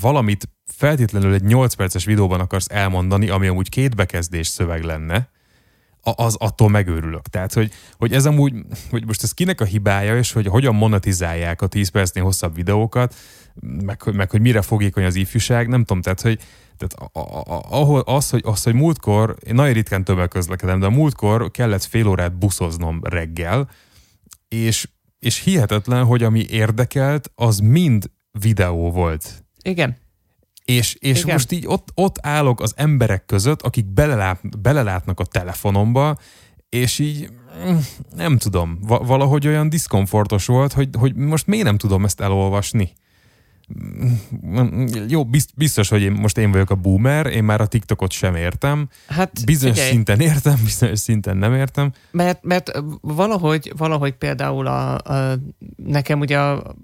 valamit 0.00 0.48
feltétlenül 0.76 1.34
egy 1.34 1.44
8 1.44 1.74
perces 1.74 2.04
videóban 2.04 2.40
akarsz 2.40 2.66
elmondani, 2.70 3.28
ami 3.28 3.46
amúgy 3.46 3.68
két 3.68 3.96
bekezdés 3.96 4.46
szöveg 4.46 4.82
lenne, 4.82 5.30
az 6.02 6.36
attól 6.38 6.68
megőrülök. 6.68 7.28
Tehát, 7.28 7.52
hogy, 7.52 7.72
hogy 7.96 8.12
ez 8.12 8.26
amúgy, 8.26 8.54
hogy 8.90 9.06
most 9.06 9.22
ez 9.22 9.32
kinek 9.32 9.60
a 9.60 9.64
hibája, 9.64 10.16
és 10.16 10.32
hogy 10.32 10.46
hogyan 10.46 10.74
monetizálják 10.74 11.62
a 11.62 11.66
10 11.66 11.88
percnél 11.88 12.24
hosszabb 12.24 12.54
videókat, 12.54 13.14
meg, 13.84 14.00
meg 14.12 14.30
hogy 14.30 14.40
mire 14.40 14.62
fogékony 14.62 15.04
az 15.04 15.14
ifjúság, 15.14 15.68
nem 15.68 15.84
tudom, 15.84 16.02
tehát, 16.02 16.20
hogy 16.20 16.40
tehát 16.76 17.12
ahol 17.70 18.00
az, 18.00 18.30
hogy, 18.30 18.42
az, 18.44 18.62
hogy 18.62 18.74
múltkor, 18.74 19.36
én 19.46 19.54
nagyon 19.54 19.72
ritkán 19.72 20.04
tömegközlekedem, 20.04 20.80
de 20.80 20.86
a 20.86 20.90
múltkor 20.90 21.50
kellett 21.50 21.84
fél 21.84 22.06
órát 22.06 22.38
buszoznom 22.38 23.00
reggel, 23.02 23.70
és, 24.48 24.88
és 25.18 25.38
hihetetlen, 25.38 26.04
hogy 26.04 26.22
ami 26.22 26.44
érdekelt, 26.48 27.30
az 27.34 27.58
mind 27.58 28.10
videó 28.30 28.90
volt. 28.90 29.44
Igen. 29.62 29.96
És, 30.64 30.94
és 30.94 31.20
Igen. 31.20 31.32
most 31.34 31.52
így 31.52 31.66
ott, 31.66 31.88
ott 31.94 32.18
állok 32.20 32.60
az 32.60 32.72
emberek 32.76 33.24
között, 33.24 33.62
akik 33.62 33.86
belelát, 33.86 34.60
belelátnak 34.60 35.20
a 35.20 35.24
telefonomba, 35.24 36.16
és 36.68 36.98
így 36.98 37.32
mm, 37.66 37.76
nem 38.16 38.38
tudom, 38.38 38.78
valahogy 38.80 39.46
olyan 39.46 39.68
diszkomfortos 39.68 40.46
volt, 40.46 40.72
hogy, 40.72 40.88
hogy 40.98 41.14
most 41.14 41.46
miért 41.46 41.64
nem 41.64 41.76
tudom 41.76 42.04
ezt 42.04 42.20
elolvasni. 42.20 42.92
jó, 45.08 45.24
biztos, 45.56 45.88
hogy 45.88 46.02
én, 46.02 46.12
most 46.12 46.38
én 46.38 46.50
vagyok 46.50 46.70
a 46.70 46.74
boomer, 46.74 47.26
én 47.26 47.44
már 47.44 47.60
a 47.60 47.66
TikTokot 47.66 48.10
sem 48.10 48.34
értem. 48.34 48.88
Hát, 49.06 49.44
bizonyos 49.44 49.76
figyelj. 49.76 49.92
szinten 49.92 50.20
értem, 50.20 50.58
bizonyos 50.64 50.98
szinten 50.98 51.36
nem 51.36 51.54
értem. 51.54 51.92
Mert, 52.10 52.44
mert 52.44 52.82
valahogy, 53.00 53.72
valahogy 53.76 54.12
például 54.12 54.66
a, 54.66 54.98
a, 54.98 55.38
nekem 55.76 56.20
ugye 56.20 56.38
a, 56.38 56.74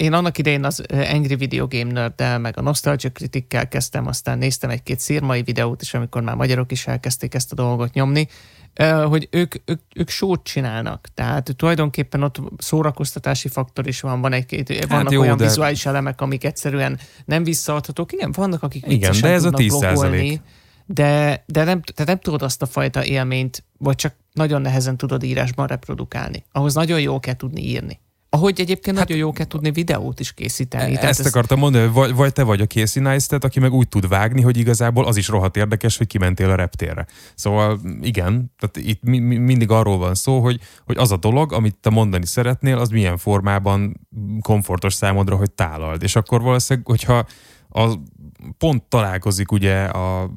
én 0.00 0.12
annak 0.12 0.38
idején 0.38 0.64
az 0.64 0.82
Angry 1.12 1.34
Video 1.36 1.66
Game 1.66 1.92
nerd 1.92 2.40
meg 2.40 2.58
a 2.58 2.62
Nostalgia 2.62 3.10
Critic-kel 3.10 3.68
kezdtem, 3.68 4.06
aztán 4.06 4.38
néztem 4.38 4.70
egy-két 4.70 5.00
szírmai 5.00 5.42
videót 5.42 5.82
is, 5.82 5.94
amikor 5.94 6.22
már 6.22 6.34
magyarok 6.34 6.72
is 6.72 6.86
elkezdték 6.86 7.34
ezt 7.34 7.52
a 7.52 7.54
dolgot 7.54 7.92
nyomni, 7.92 8.28
hogy 9.04 9.28
ők, 9.30 9.54
ők, 9.64 9.80
ők 9.94 10.08
sót 10.08 10.42
csinálnak. 10.42 11.08
Tehát 11.14 11.56
tulajdonképpen 11.56 12.22
ott 12.22 12.40
szórakoztatási 12.58 13.48
faktor 13.48 13.86
is 13.86 14.00
van, 14.00 14.20
van 14.20 14.32
egy-két, 14.32 14.72
hát 14.72 14.88
vannak 14.88 15.12
jó, 15.12 15.20
olyan 15.20 15.36
de... 15.36 15.44
vizuális 15.44 15.86
elemek, 15.86 16.20
amik 16.20 16.44
egyszerűen 16.44 16.98
nem 17.24 17.44
visszaadhatók. 17.44 18.12
Igen, 18.12 18.32
vannak, 18.32 18.62
akik 18.62 18.84
Igen, 18.86 19.14
de 19.20 19.28
ez 19.28 19.44
a 19.44 19.50
10 19.50 19.78
blogolni, 19.78 20.40
de, 20.86 21.42
de 21.46 21.64
nem, 21.64 21.82
te 21.82 22.04
nem 22.04 22.18
tudod 22.18 22.42
azt 22.42 22.62
a 22.62 22.66
fajta 22.66 23.04
élményt, 23.04 23.64
vagy 23.78 23.94
csak 23.94 24.14
nagyon 24.32 24.60
nehezen 24.60 24.96
tudod 24.96 25.22
írásban 25.22 25.66
reprodukálni. 25.66 26.44
Ahhoz 26.52 26.74
nagyon 26.74 27.00
jó 27.00 27.20
kell 27.20 27.36
tudni 27.36 27.62
írni. 27.62 28.00
Ahogy 28.32 28.60
egyébként 28.60 28.98
hát, 28.98 29.08
nagyon 29.08 29.22
jó 29.22 29.32
kell 29.32 29.46
tudni 29.46 29.70
videót 29.70 30.20
is 30.20 30.32
készíteni. 30.32 30.96
Ezt 30.96 31.20
ez... 31.20 31.26
akartam 31.26 31.58
mondani, 31.58 31.84
hogy 31.84 31.92
vagy, 31.92 32.14
vagy 32.14 32.32
te 32.32 32.42
vagy 32.42 32.60
a 32.60 32.66
Casey 32.66 33.02
Neistat, 33.02 33.44
aki 33.44 33.60
meg 33.60 33.72
úgy 33.72 33.88
tud 33.88 34.08
vágni, 34.08 34.40
hogy 34.42 34.56
igazából 34.56 35.06
az 35.06 35.16
is 35.16 35.28
rohadt 35.28 35.56
érdekes, 35.56 35.96
hogy 35.96 36.06
kimentél 36.06 36.50
a 36.50 36.54
reptérre. 36.54 37.06
Szóval 37.34 37.80
igen, 38.02 38.52
tehát 38.58 38.88
itt 38.88 39.02
mi, 39.02 39.18
mi, 39.18 39.36
mindig 39.36 39.70
arról 39.70 39.98
van 39.98 40.14
szó, 40.14 40.40
hogy, 40.40 40.60
hogy 40.86 40.96
az 40.96 41.12
a 41.12 41.16
dolog, 41.16 41.52
amit 41.52 41.76
te 41.76 41.90
mondani 41.90 42.26
szeretnél, 42.26 42.78
az 42.78 42.88
milyen 42.88 43.16
formában 43.16 44.08
komfortos 44.40 44.94
számodra, 44.94 45.36
hogy 45.36 45.50
tálald. 45.50 46.02
És 46.02 46.16
akkor 46.16 46.42
valószínűleg, 46.42 46.86
hogyha 46.86 47.26
a, 47.68 47.94
pont 48.58 48.82
találkozik 48.82 49.52
ugye 49.52 49.84
a 49.84 50.30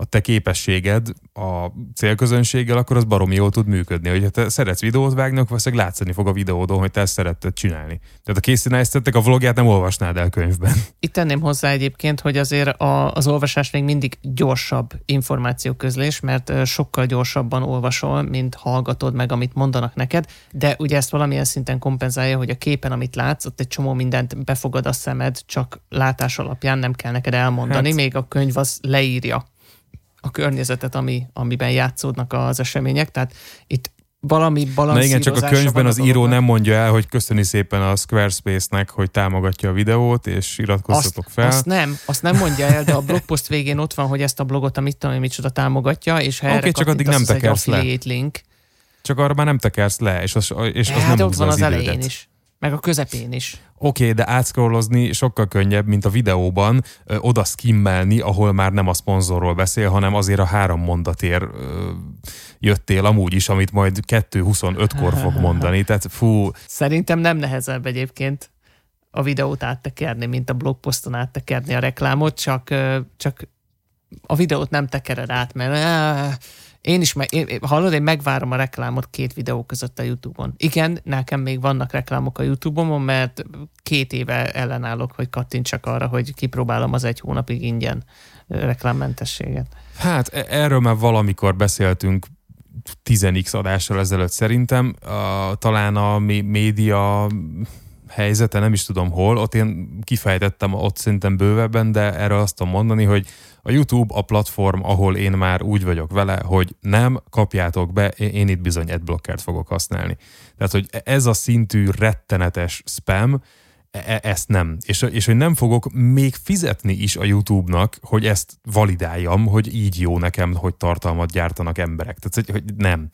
a 0.00 0.04
te 0.04 0.20
képességed 0.20 1.08
a 1.32 1.66
célközönséggel, 1.94 2.76
akkor 2.76 2.96
az 2.96 3.04
baromi 3.04 3.34
jól 3.34 3.50
tud 3.50 3.66
működni. 3.66 4.08
Hogyha 4.08 4.28
te 4.28 4.48
szeretsz 4.48 4.80
videót 4.80 5.14
vágni, 5.14 5.36
akkor 5.36 5.48
valószínűleg 5.48 5.84
látszani 5.84 6.12
fog 6.12 6.26
a 6.26 6.32
videódon, 6.32 6.78
hogy 6.78 6.90
te 6.90 7.00
ezt 7.00 7.12
szeretted 7.12 7.52
csinálni. 7.52 8.00
Tehát 8.22 8.36
a 8.36 8.40
készítenek 8.40 9.14
a 9.14 9.20
vlogját 9.20 9.56
nem 9.56 9.66
olvasnád 9.66 10.16
el 10.16 10.30
könyvben. 10.30 10.72
Itt 11.00 11.12
tenném 11.12 11.40
hozzá 11.40 11.70
egyébként, 11.70 12.20
hogy 12.20 12.36
azért 12.36 12.68
a, 12.80 13.12
az 13.12 13.26
olvasás 13.26 13.70
még 13.70 13.84
mindig 13.84 14.18
gyorsabb 14.22 14.90
információközlés, 15.04 16.20
mert 16.20 16.66
sokkal 16.66 17.06
gyorsabban 17.06 17.62
olvasol, 17.62 18.22
mint 18.22 18.54
hallgatod 18.54 19.14
meg, 19.14 19.32
amit 19.32 19.54
mondanak 19.54 19.94
neked, 19.94 20.26
de 20.52 20.76
ugye 20.78 20.96
ezt 20.96 21.10
valamilyen 21.10 21.44
szinten 21.44 21.78
kompenzálja, 21.78 22.36
hogy 22.36 22.50
a 22.50 22.54
képen, 22.54 22.92
amit 22.92 23.16
látsz, 23.16 23.44
ott 23.44 23.60
egy 23.60 23.68
csomó 23.68 23.92
mindent 23.92 24.44
befogad 24.44 24.86
a 24.86 24.92
szemed, 24.92 25.38
csak 25.46 25.80
látás 25.88 26.38
alapján 26.38 26.78
nem 26.78 26.92
kell 26.92 27.12
neked 27.12 27.34
elmondani, 27.34 27.88
hát, 27.88 27.96
még 27.96 28.16
a 28.16 28.28
könyv 28.28 28.56
az 28.56 28.78
leírja 28.82 29.44
a 30.20 30.30
környezetet, 30.30 30.94
ami, 30.94 31.26
amiben 31.32 31.70
játszódnak 31.70 32.32
az 32.32 32.60
események. 32.60 33.10
Tehát 33.10 33.34
itt 33.66 33.90
valami 34.20 34.68
Na 34.74 35.02
igen, 35.02 35.20
csak 35.20 35.36
a 35.36 35.48
könyvben 35.48 35.86
az 35.86 35.98
író 35.98 36.26
nem 36.26 36.44
mondja 36.44 36.74
el, 36.74 36.90
hogy 36.90 37.08
köszöni 37.08 37.42
szépen 37.42 37.82
a 37.82 37.96
Squarespace-nek, 37.96 38.90
hogy 38.90 39.10
támogatja 39.10 39.68
a 39.68 39.72
videót, 39.72 40.26
és 40.26 40.58
iratkozzatok 40.58 41.24
azt, 41.26 41.34
fel. 41.34 41.46
Azt 41.46 41.64
nem, 41.64 41.98
azt 42.04 42.22
nem 42.22 42.36
mondja 42.36 42.66
el, 42.66 42.84
de 42.84 42.92
a 42.92 43.00
blogpost 43.00 43.46
végén 43.46 43.78
ott 43.78 43.94
van, 43.94 44.06
hogy 44.06 44.22
ezt 44.22 44.40
a 44.40 44.44
blogot, 44.44 44.76
amit 44.76 44.96
tudom, 44.96 45.18
micsoda 45.18 45.48
támogatja, 45.48 46.20
és 46.20 46.38
ha 46.38 46.46
okay, 46.46 46.58
erre 46.58 46.70
csak 46.70 46.86
addig 46.86 47.06
nem 47.06 47.24
tekersz 47.24 47.66
le. 47.66 47.82
link. 48.04 48.40
Csak 49.02 49.18
arra 49.18 49.34
már 49.34 49.46
nem 49.46 49.58
tekersz 49.58 49.98
le, 49.98 50.22
és 50.22 50.34
az, 50.34 50.52
és 50.72 50.90
az 50.90 51.02
hát 51.02 51.16
nem 51.16 51.26
ott 51.26 51.34
van 51.34 51.48
az, 51.48 51.54
az 51.54 51.62
elején 51.62 52.00
is. 52.00 52.28
Meg 52.58 52.72
a 52.72 52.78
közepén 52.78 53.32
is. 53.32 53.60
Oké, 53.78 54.02
okay, 54.02 54.12
de 54.14 54.28
átszkrollozni 54.28 55.12
sokkal 55.12 55.46
könnyebb, 55.46 55.86
mint 55.86 56.04
a 56.04 56.10
videóban 56.10 56.82
ö, 57.04 57.16
oda 57.16 57.44
skimmelni, 57.44 58.20
ahol 58.20 58.52
már 58.52 58.72
nem 58.72 58.88
a 58.88 58.94
szponzorról 58.94 59.54
beszél, 59.54 59.90
hanem 59.90 60.14
azért 60.14 60.40
a 60.40 60.44
három 60.44 60.80
mondatér 60.80 61.42
ö, 61.42 61.90
jöttél 62.58 63.06
amúgy 63.06 63.34
is, 63.34 63.48
amit 63.48 63.72
majd 63.72 63.98
2.25-kor 64.06 65.14
fog 65.14 65.40
mondani. 65.46 65.84
Tehát 65.84 66.06
fú. 66.08 66.50
Szerintem 66.66 67.18
nem 67.18 67.36
nehezebb 67.36 67.86
egyébként 67.86 68.50
a 69.10 69.22
videót 69.22 69.62
áttekerni, 69.62 70.26
mint 70.26 70.50
a 70.50 70.54
blogposzton 70.54 71.14
áttekerni 71.14 71.74
a 71.74 71.78
reklámot, 71.78 72.38
csak, 72.38 72.74
csak 73.16 73.48
a 74.26 74.34
videót 74.34 74.70
nem 74.70 74.86
tekered 74.86 75.30
át, 75.30 75.54
mert 75.54 76.42
én 76.88 77.00
is, 77.00 77.12
meg, 77.12 77.32
én, 77.32 77.58
hallod, 77.62 77.92
én 77.92 78.02
megvárom 78.02 78.50
a 78.50 78.56
reklámot 78.56 79.08
két 79.10 79.32
videó 79.32 79.64
között 79.64 79.98
a 79.98 80.02
YouTube-on. 80.02 80.54
Igen, 80.56 81.00
nekem 81.04 81.40
még 81.40 81.60
vannak 81.60 81.92
reklámok 81.92 82.38
a 82.38 82.42
YouTube-on, 82.42 83.00
mert 83.00 83.44
két 83.82 84.12
éve 84.12 84.52
ellenállok, 84.52 85.12
hogy 85.12 85.30
kattintsak 85.30 85.86
arra, 85.86 86.06
hogy 86.06 86.34
kipróbálom 86.34 86.92
az 86.92 87.04
egy 87.04 87.20
hónapig 87.20 87.62
ingyen 87.62 88.04
reklámmentességet. 88.46 89.66
Hát 89.96 90.28
e- 90.28 90.46
erről 90.48 90.80
már 90.80 90.96
valamikor 90.96 91.56
beszéltünk 91.56 92.26
10x 93.04 93.54
adással 93.54 93.98
ezelőtt 93.98 94.32
szerintem. 94.32 94.94
Talán 95.58 95.96
a 95.96 96.18
média 96.18 97.26
helyzete, 98.08 98.58
nem 98.58 98.72
is 98.72 98.84
tudom 98.84 99.10
hol, 99.10 99.36
ott 99.36 99.54
én 99.54 99.98
kifejtettem 100.04 100.72
ott 100.72 100.96
szerintem 100.96 101.36
bővebben, 101.36 101.92
de 101.92 102.14
erről 102.14 102.38
azt 102.38 102.56
tudom 102.56 102.72
mondani, 102.72 103.04
hogy 103.04 103.26
a 103.68 103.70
YouTube 103.70 104.14
a 104.14 104.22
platform, 104.22 104.80
ahol 104.82 105.16
én 105.16 105.32
már 105.32 105.62
úgy 105.62 105.84
vagyok 105.84 106.12
vele, 106.12 106.42
hogy 106.44 106.76
nem, 106.80 107.20
kapjátok 107.30 107.92
be, 107.92 108.08
én 108.08 108.48
itt 108.48 108.60
bizony 108.60 108.90
adblockert 108.90 109.42
fogok 109.42 109.68
használni. 109.68 110.16
Tehát, 110.56 110.72
hogy 110.72 110.88
ez 111.04 111.26
a 111.26 111.32
szintű 111.32 111.88
rettenetes 111.98 112.82
spam, 112.86 113.42
e, 113.90 114.02
e 114.06 114.20
ezt 114.22 114.48
nem. 114.48 114.76
És, 114.86 115.02
és 115.02 115.26
hogy 115.26 115.36
nem 115.36 115.54
fogok 115.54 115.92
még 115.92 116.34
fizetni 116.34 116.92
is 116.92 117.16
a 117.16 117.24
YouTube-nak, 117.24 117.98
hogy 118.00 118.26
ezt 118.26 118.58
validáljam, 118.72 119.46
hogy 119.46 119.74
így 119.74 120.00
jó 120.00 120.18
nekem, 120.18 120.54
hogy 120.54 120.74
tartalmat 120.74 121.30
gyártanak 121.30 121.78
emberek. 121.78 122.18
Tehát, 122.18 122.50
hogy 122.50 122.74
nem. 122.76 123.08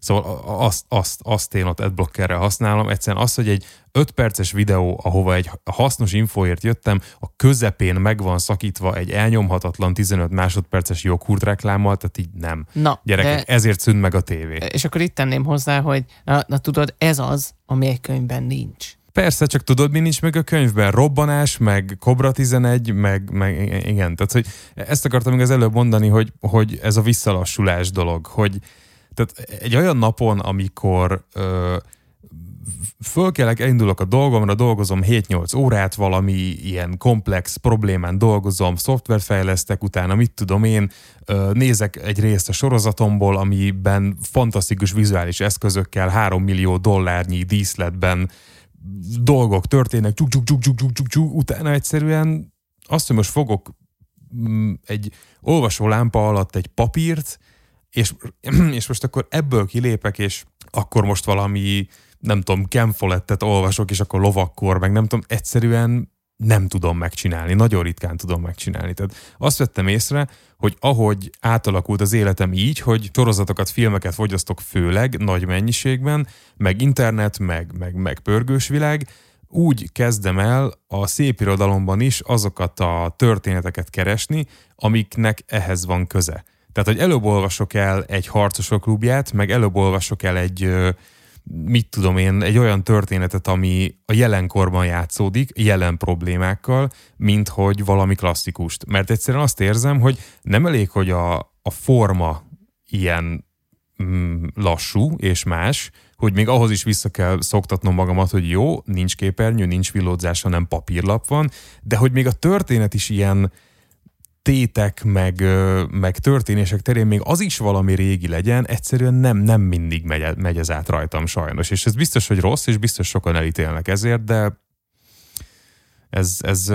Szóval 0.00 0.42
azt, 0.46 0.84
azt, 0.88 1.20
azt 1.22 1.54
én 1.54 1.64
ott 1.64 1.80
adblockerre 1.80 2.34
használom. 2.34 2.88
Egyszerűen 2.88 3.22
az, 3.22 3.34
hogy 3.34 3.48
egy 3.48 3.64
5 3.92 4.10
perces 4.10 4.52
videó, 4.52 5.00
ahova 5.02 5.34
egy 5.34 5.50
hasznos 5.70 6.12
infóért 6.12 6.62
jöttem, 6.62 7.00
a 7.18 7.36
közepén 7.36 7.94
meg 7.94 8.22
van 8.22 8.38
szakítva 8.38 8.96
egy 8.96 9.10
elnyomhatatlan 9.10 9.94
15 9.94 10.30
másodperces 10.30 11.04
joghurt 11.04 11.42
reklámmal, 11.42 11.96
tehát 11.96 12.18
így 12.18 12.30
nem. 12.32 12.66
Na, 12.72 13.00
Gyerekek, 13.04 13.46
de... 13.46 13.52
ezért 13.52 13.80
szűnt 13.80 14.00
meg 14.00 14.14
a 14.14 14.20
tévé. 14.20 14.58
És 14.72 14.84
akkor 14.84 15.00
itt 15.00 15.14
tenném 15.14 15.44
hozzá, 15.44 15.80
hogy 15.80 16.04
na, 16.24 16.42
na 16.46 16.58
tudod, 16.58 16.94
ez 16.98 17.18
az, 17.18 17.54
ami 17.66 17.86
egy 17.86 18.00
könyvben 18.00 18.42
nincs. 18.42 18.98
Persze, 19.12 19.46
csak 19.46 19.62
tudod, 19.62 19.90
mi 19.90 20.00
nincs 20.00 20.22
meg 20.22 20.36
a 20.36 20.42
könyvben? 20.42 20.90
Robbanás, 20.90 21.58
meg 21.58 21.96
Cobra 21.98 22.32
11, 22.32 22.92
meg, 22.92 23.30
meg 23.30 23.82
igen. 23.86 24.16
Tehát, 24.16 24.32
hogy 24.32 24.46
ezt 24.74 25.04
akartam 25.04 25.32
még 25.32 25.42
az 25.42 25.50
előbb 25.50 25.72
mondani, 25.72 26.08
hogy, 26.08 26.32
hogy 26.40 26.78
ez 26.82 26.96
a 26.96 27.02
visszalassulás 27.02 27.90
dolog, 27.90 28.26
hogy, 28.26 28.58
tehát 29.14 29.60
egy 29.60 29.76
olyan 29.76 29.96
napon, 29.96 30.38
amikor 30.38 31.24
ö, 31.32 31.76
fölkelek, 33.04 33.60
elindulok 33.60 34.00
a 34.00 34.04
dolgomra, 34.04 34.54
dolgozom 34.54 35.00
7-8 35.02 35.56
órát, 35.56 35.94
valami 35.94 36.32
ilyen 36.62 36.98
komplex 36.98 37.56
problémán 37.56 38.18
dolgozom, 38.18 38.76
szoftverfejlesztek, 38.76 39.82
utána 39.82 40.14
mit 40.14 40.32
tudom 40.32 40.64
én, 40.64 40.90
nézek 41.52 41.96
egy 41.96 42.20
részt 42.20 42.48
a 42.48 42.52
sorozatomból, 42.52 43.36
amiben 43.36 44.16
fantasztikus 44.22 44.92
vizuális 44.92 45.40
eszközökkel, 45.40 46.08
3 46.08 46.42
millió 46.42 46.76
dollárnyi 46.76 47.42
díszletben 47.42 48.30
dolgok 49.20 49.66
történnek, 49.66 50.14
csuk, 50.14 50.28
csuk, 50.28 50.44
csuk, 50.44 50.60
csuk, 50.60 50.76
csuk, 50.76 50.92
csuk, 50.92 51.06
csuk, 51.06 51.34
utána 51.34 51.72
egyszerűen 51.72 52.52
azt, 52.86 53.06
hogy 53.06 53.16
most 53.16 53.30
fogok 53.30 53.70
mm, 54.36 54.72
egy 54.86 55.12
olvasó 55.40 55.88
lámpa 55.88 56.28
alatt 56.28 56.56
egy 56.56 56.66
papírt, 56.66 57.38
és, 57.90 58.12
és 58.78 58.86
most 58.86 59.04
akkor 59.04 59.26
ebből 59.30 59.66
kilépek, 59.66 60.18
és 60.18 60.44
akkor 60.70 61.04
most 61.04 61.24
valami, 61.24 61.86
nem 62.18 62.40
tudom, 62.40 62.64
kemfolettet 62.64 63.42
olvasok, 63.42 63.90
és 63.90 64.00
akkor 64.00 64.20
lovakkor, 64.20 64.78
meg 64.78 64.92
nem 64.92 65.06
tudom, 65.06 65.24
egyszerűen 65.28 66.10
nem 66.36 66.68
tudom 66.68 66.98
megcsinálni, 66.98 67.54
nagyon 67.54 67.82
ritkán 67.82 68.16
tudom 68.16 68.42
megcsinálni. 68.42 68.94
Tehát 68.94 69.14
azt 69.38 69.58
vettem 69.58 69.86
észre, 69.86 70.28
hogy 70.56 70.76
ahogy 70.80 71.30
átalakult 71.40 72.00
az 72.00 72.12
életem 72.12 72.52
így, 72.52 72.78
hogy 72.78 73.10
sorozatokat, 73.14 73.70
filmeket 73.70 74.14
fogyasztok 74.14 74.60
főleg 74.60 75.18
nagy 75.18 75.46
mennyiségben, 75.46 76.26
meg 76.56 76.80
internet, 76.80 77.38
meg, 77.38 77.78
meg, 77.78 77.94
meg 77.94 78.20
pörgős 78.20 78.68
világ, 78.68 79.08
úgy 79.48 79.92
kezdem 79.92 80.38
el 80.38 80.72
a 80.86 81.06
szép 81.06 81.40
irodalomban 81.40 82.00
is 82.00 82.20
azokat 82.20 82.80
a 82.80 83.14
történeteket 83.16 83.90
keresni, 83.90 84.46
amiknek 84.74 85.42
ehhez 85.46 85.86
van 85.86 86.06
köze. 86.06 86.44
Tehát, 86.72 86.88
hogy 86.88 86.98
előbb 86.98 87.24
olvasok 87.24 87.74
el 87.74 88.04
egy 88.04 88.26
harcosok 88.26 88.80
klubját, 88.80 89.32
meg 89.32 89.50
előbb 89.50 89.76
olvasok 89.76 90.22
el 90.22 90.36
egy, 90.36 90.72
mit 91.44 91.88
tudom 91.88 92.16
én, 92.16 92.42
egy 92.42 92.58
olyan 92.58 92.84
történetet, 92.84 93.46
ami 93.46 93.94
a 94.06 94.12
jelenkorban 94.12 94.86
játszódik, 94.86 95.50
jelen 95.54 95.96
problémákkal, 95.96 96.90
mint 97.16 97.48
hogy 97.48 97.84
valami 97.84 98.14
klasszikust. 98.14 98.86
Mert 98.86 99.10
egyszerűen 99.10 99.42
azt 99.42 99.60
érzem, 99.60 100.00
hogy 100.00 100.18
nem 100.42 100.66
elég, 100.66 100.90
hogy 100.90 101.10
a, 101.10 101.38
a 101.62 101.70
forma 101.70 102.42
ilyen 102.86 103.44
mm, 104.02 104.44
lassú 104.54 105.14
és 105.16 105.44
más, 105.44 105.90
hogy 106.16 106.34
még 106.34 106.48
ahhoz 106.48 106.70
is 106.70 106.82
vissza 106.82 107.08
kell 107.08 107.40
szoktatnom 107.40 107.94
magamat, 107.94 108.30
hogy 108.30 108.48
jó, 108.48 108.82
nincs 108.84 109.16
képernyő, 109.16 109.66
nincs 109.66 109.92
villódzás, 109.92 110.42
hanem 110.42 110.66
papírlap 110.68 111.26
van, 111.26 111.50
de 111.82 111.96
hogy 111.96 112.12
még 112.12 112.26
a 112.26 112.32
történet 112.32 112.94
is 112.94 113.08
ilyen 113.08 113.52
tétek, 114.50 115.04
meg, 115.04 115.42
meg 115.90 116.18
történések 116.18 116.80
terén 116.80 117.06
még 117.06 117.20
az 117.24 117.40
is 117.40 117.58
valami 117.58 117.94
régi 117.94 118.28
legyen, 118.28 118.66
egyszerűen 118.66 119.14
nem, 119.14 119.36
nem 119.36 119.60
mindig 119.60 120.04
megy, 120.04 120.36
megy 120.36 120.58
ez 120.58 120.70
át 120.70 120.88
rajtam 120.88 121.26
sajnos. 121.26 121.70
És 121.70 121.86
ez 121.86 121.94
biztos, 121.94 122.26
hogy 122.28 122.40
rossz, 122.40 122.66
és 122.66 122.76
biztos 122.76 123.08
sokan 123.08 123.36
elítélnek 123.36 123.88
ezért, 123.88 124.24
de 124.24 124.60
ez, 126.10 126.38
ez 126.40 126.68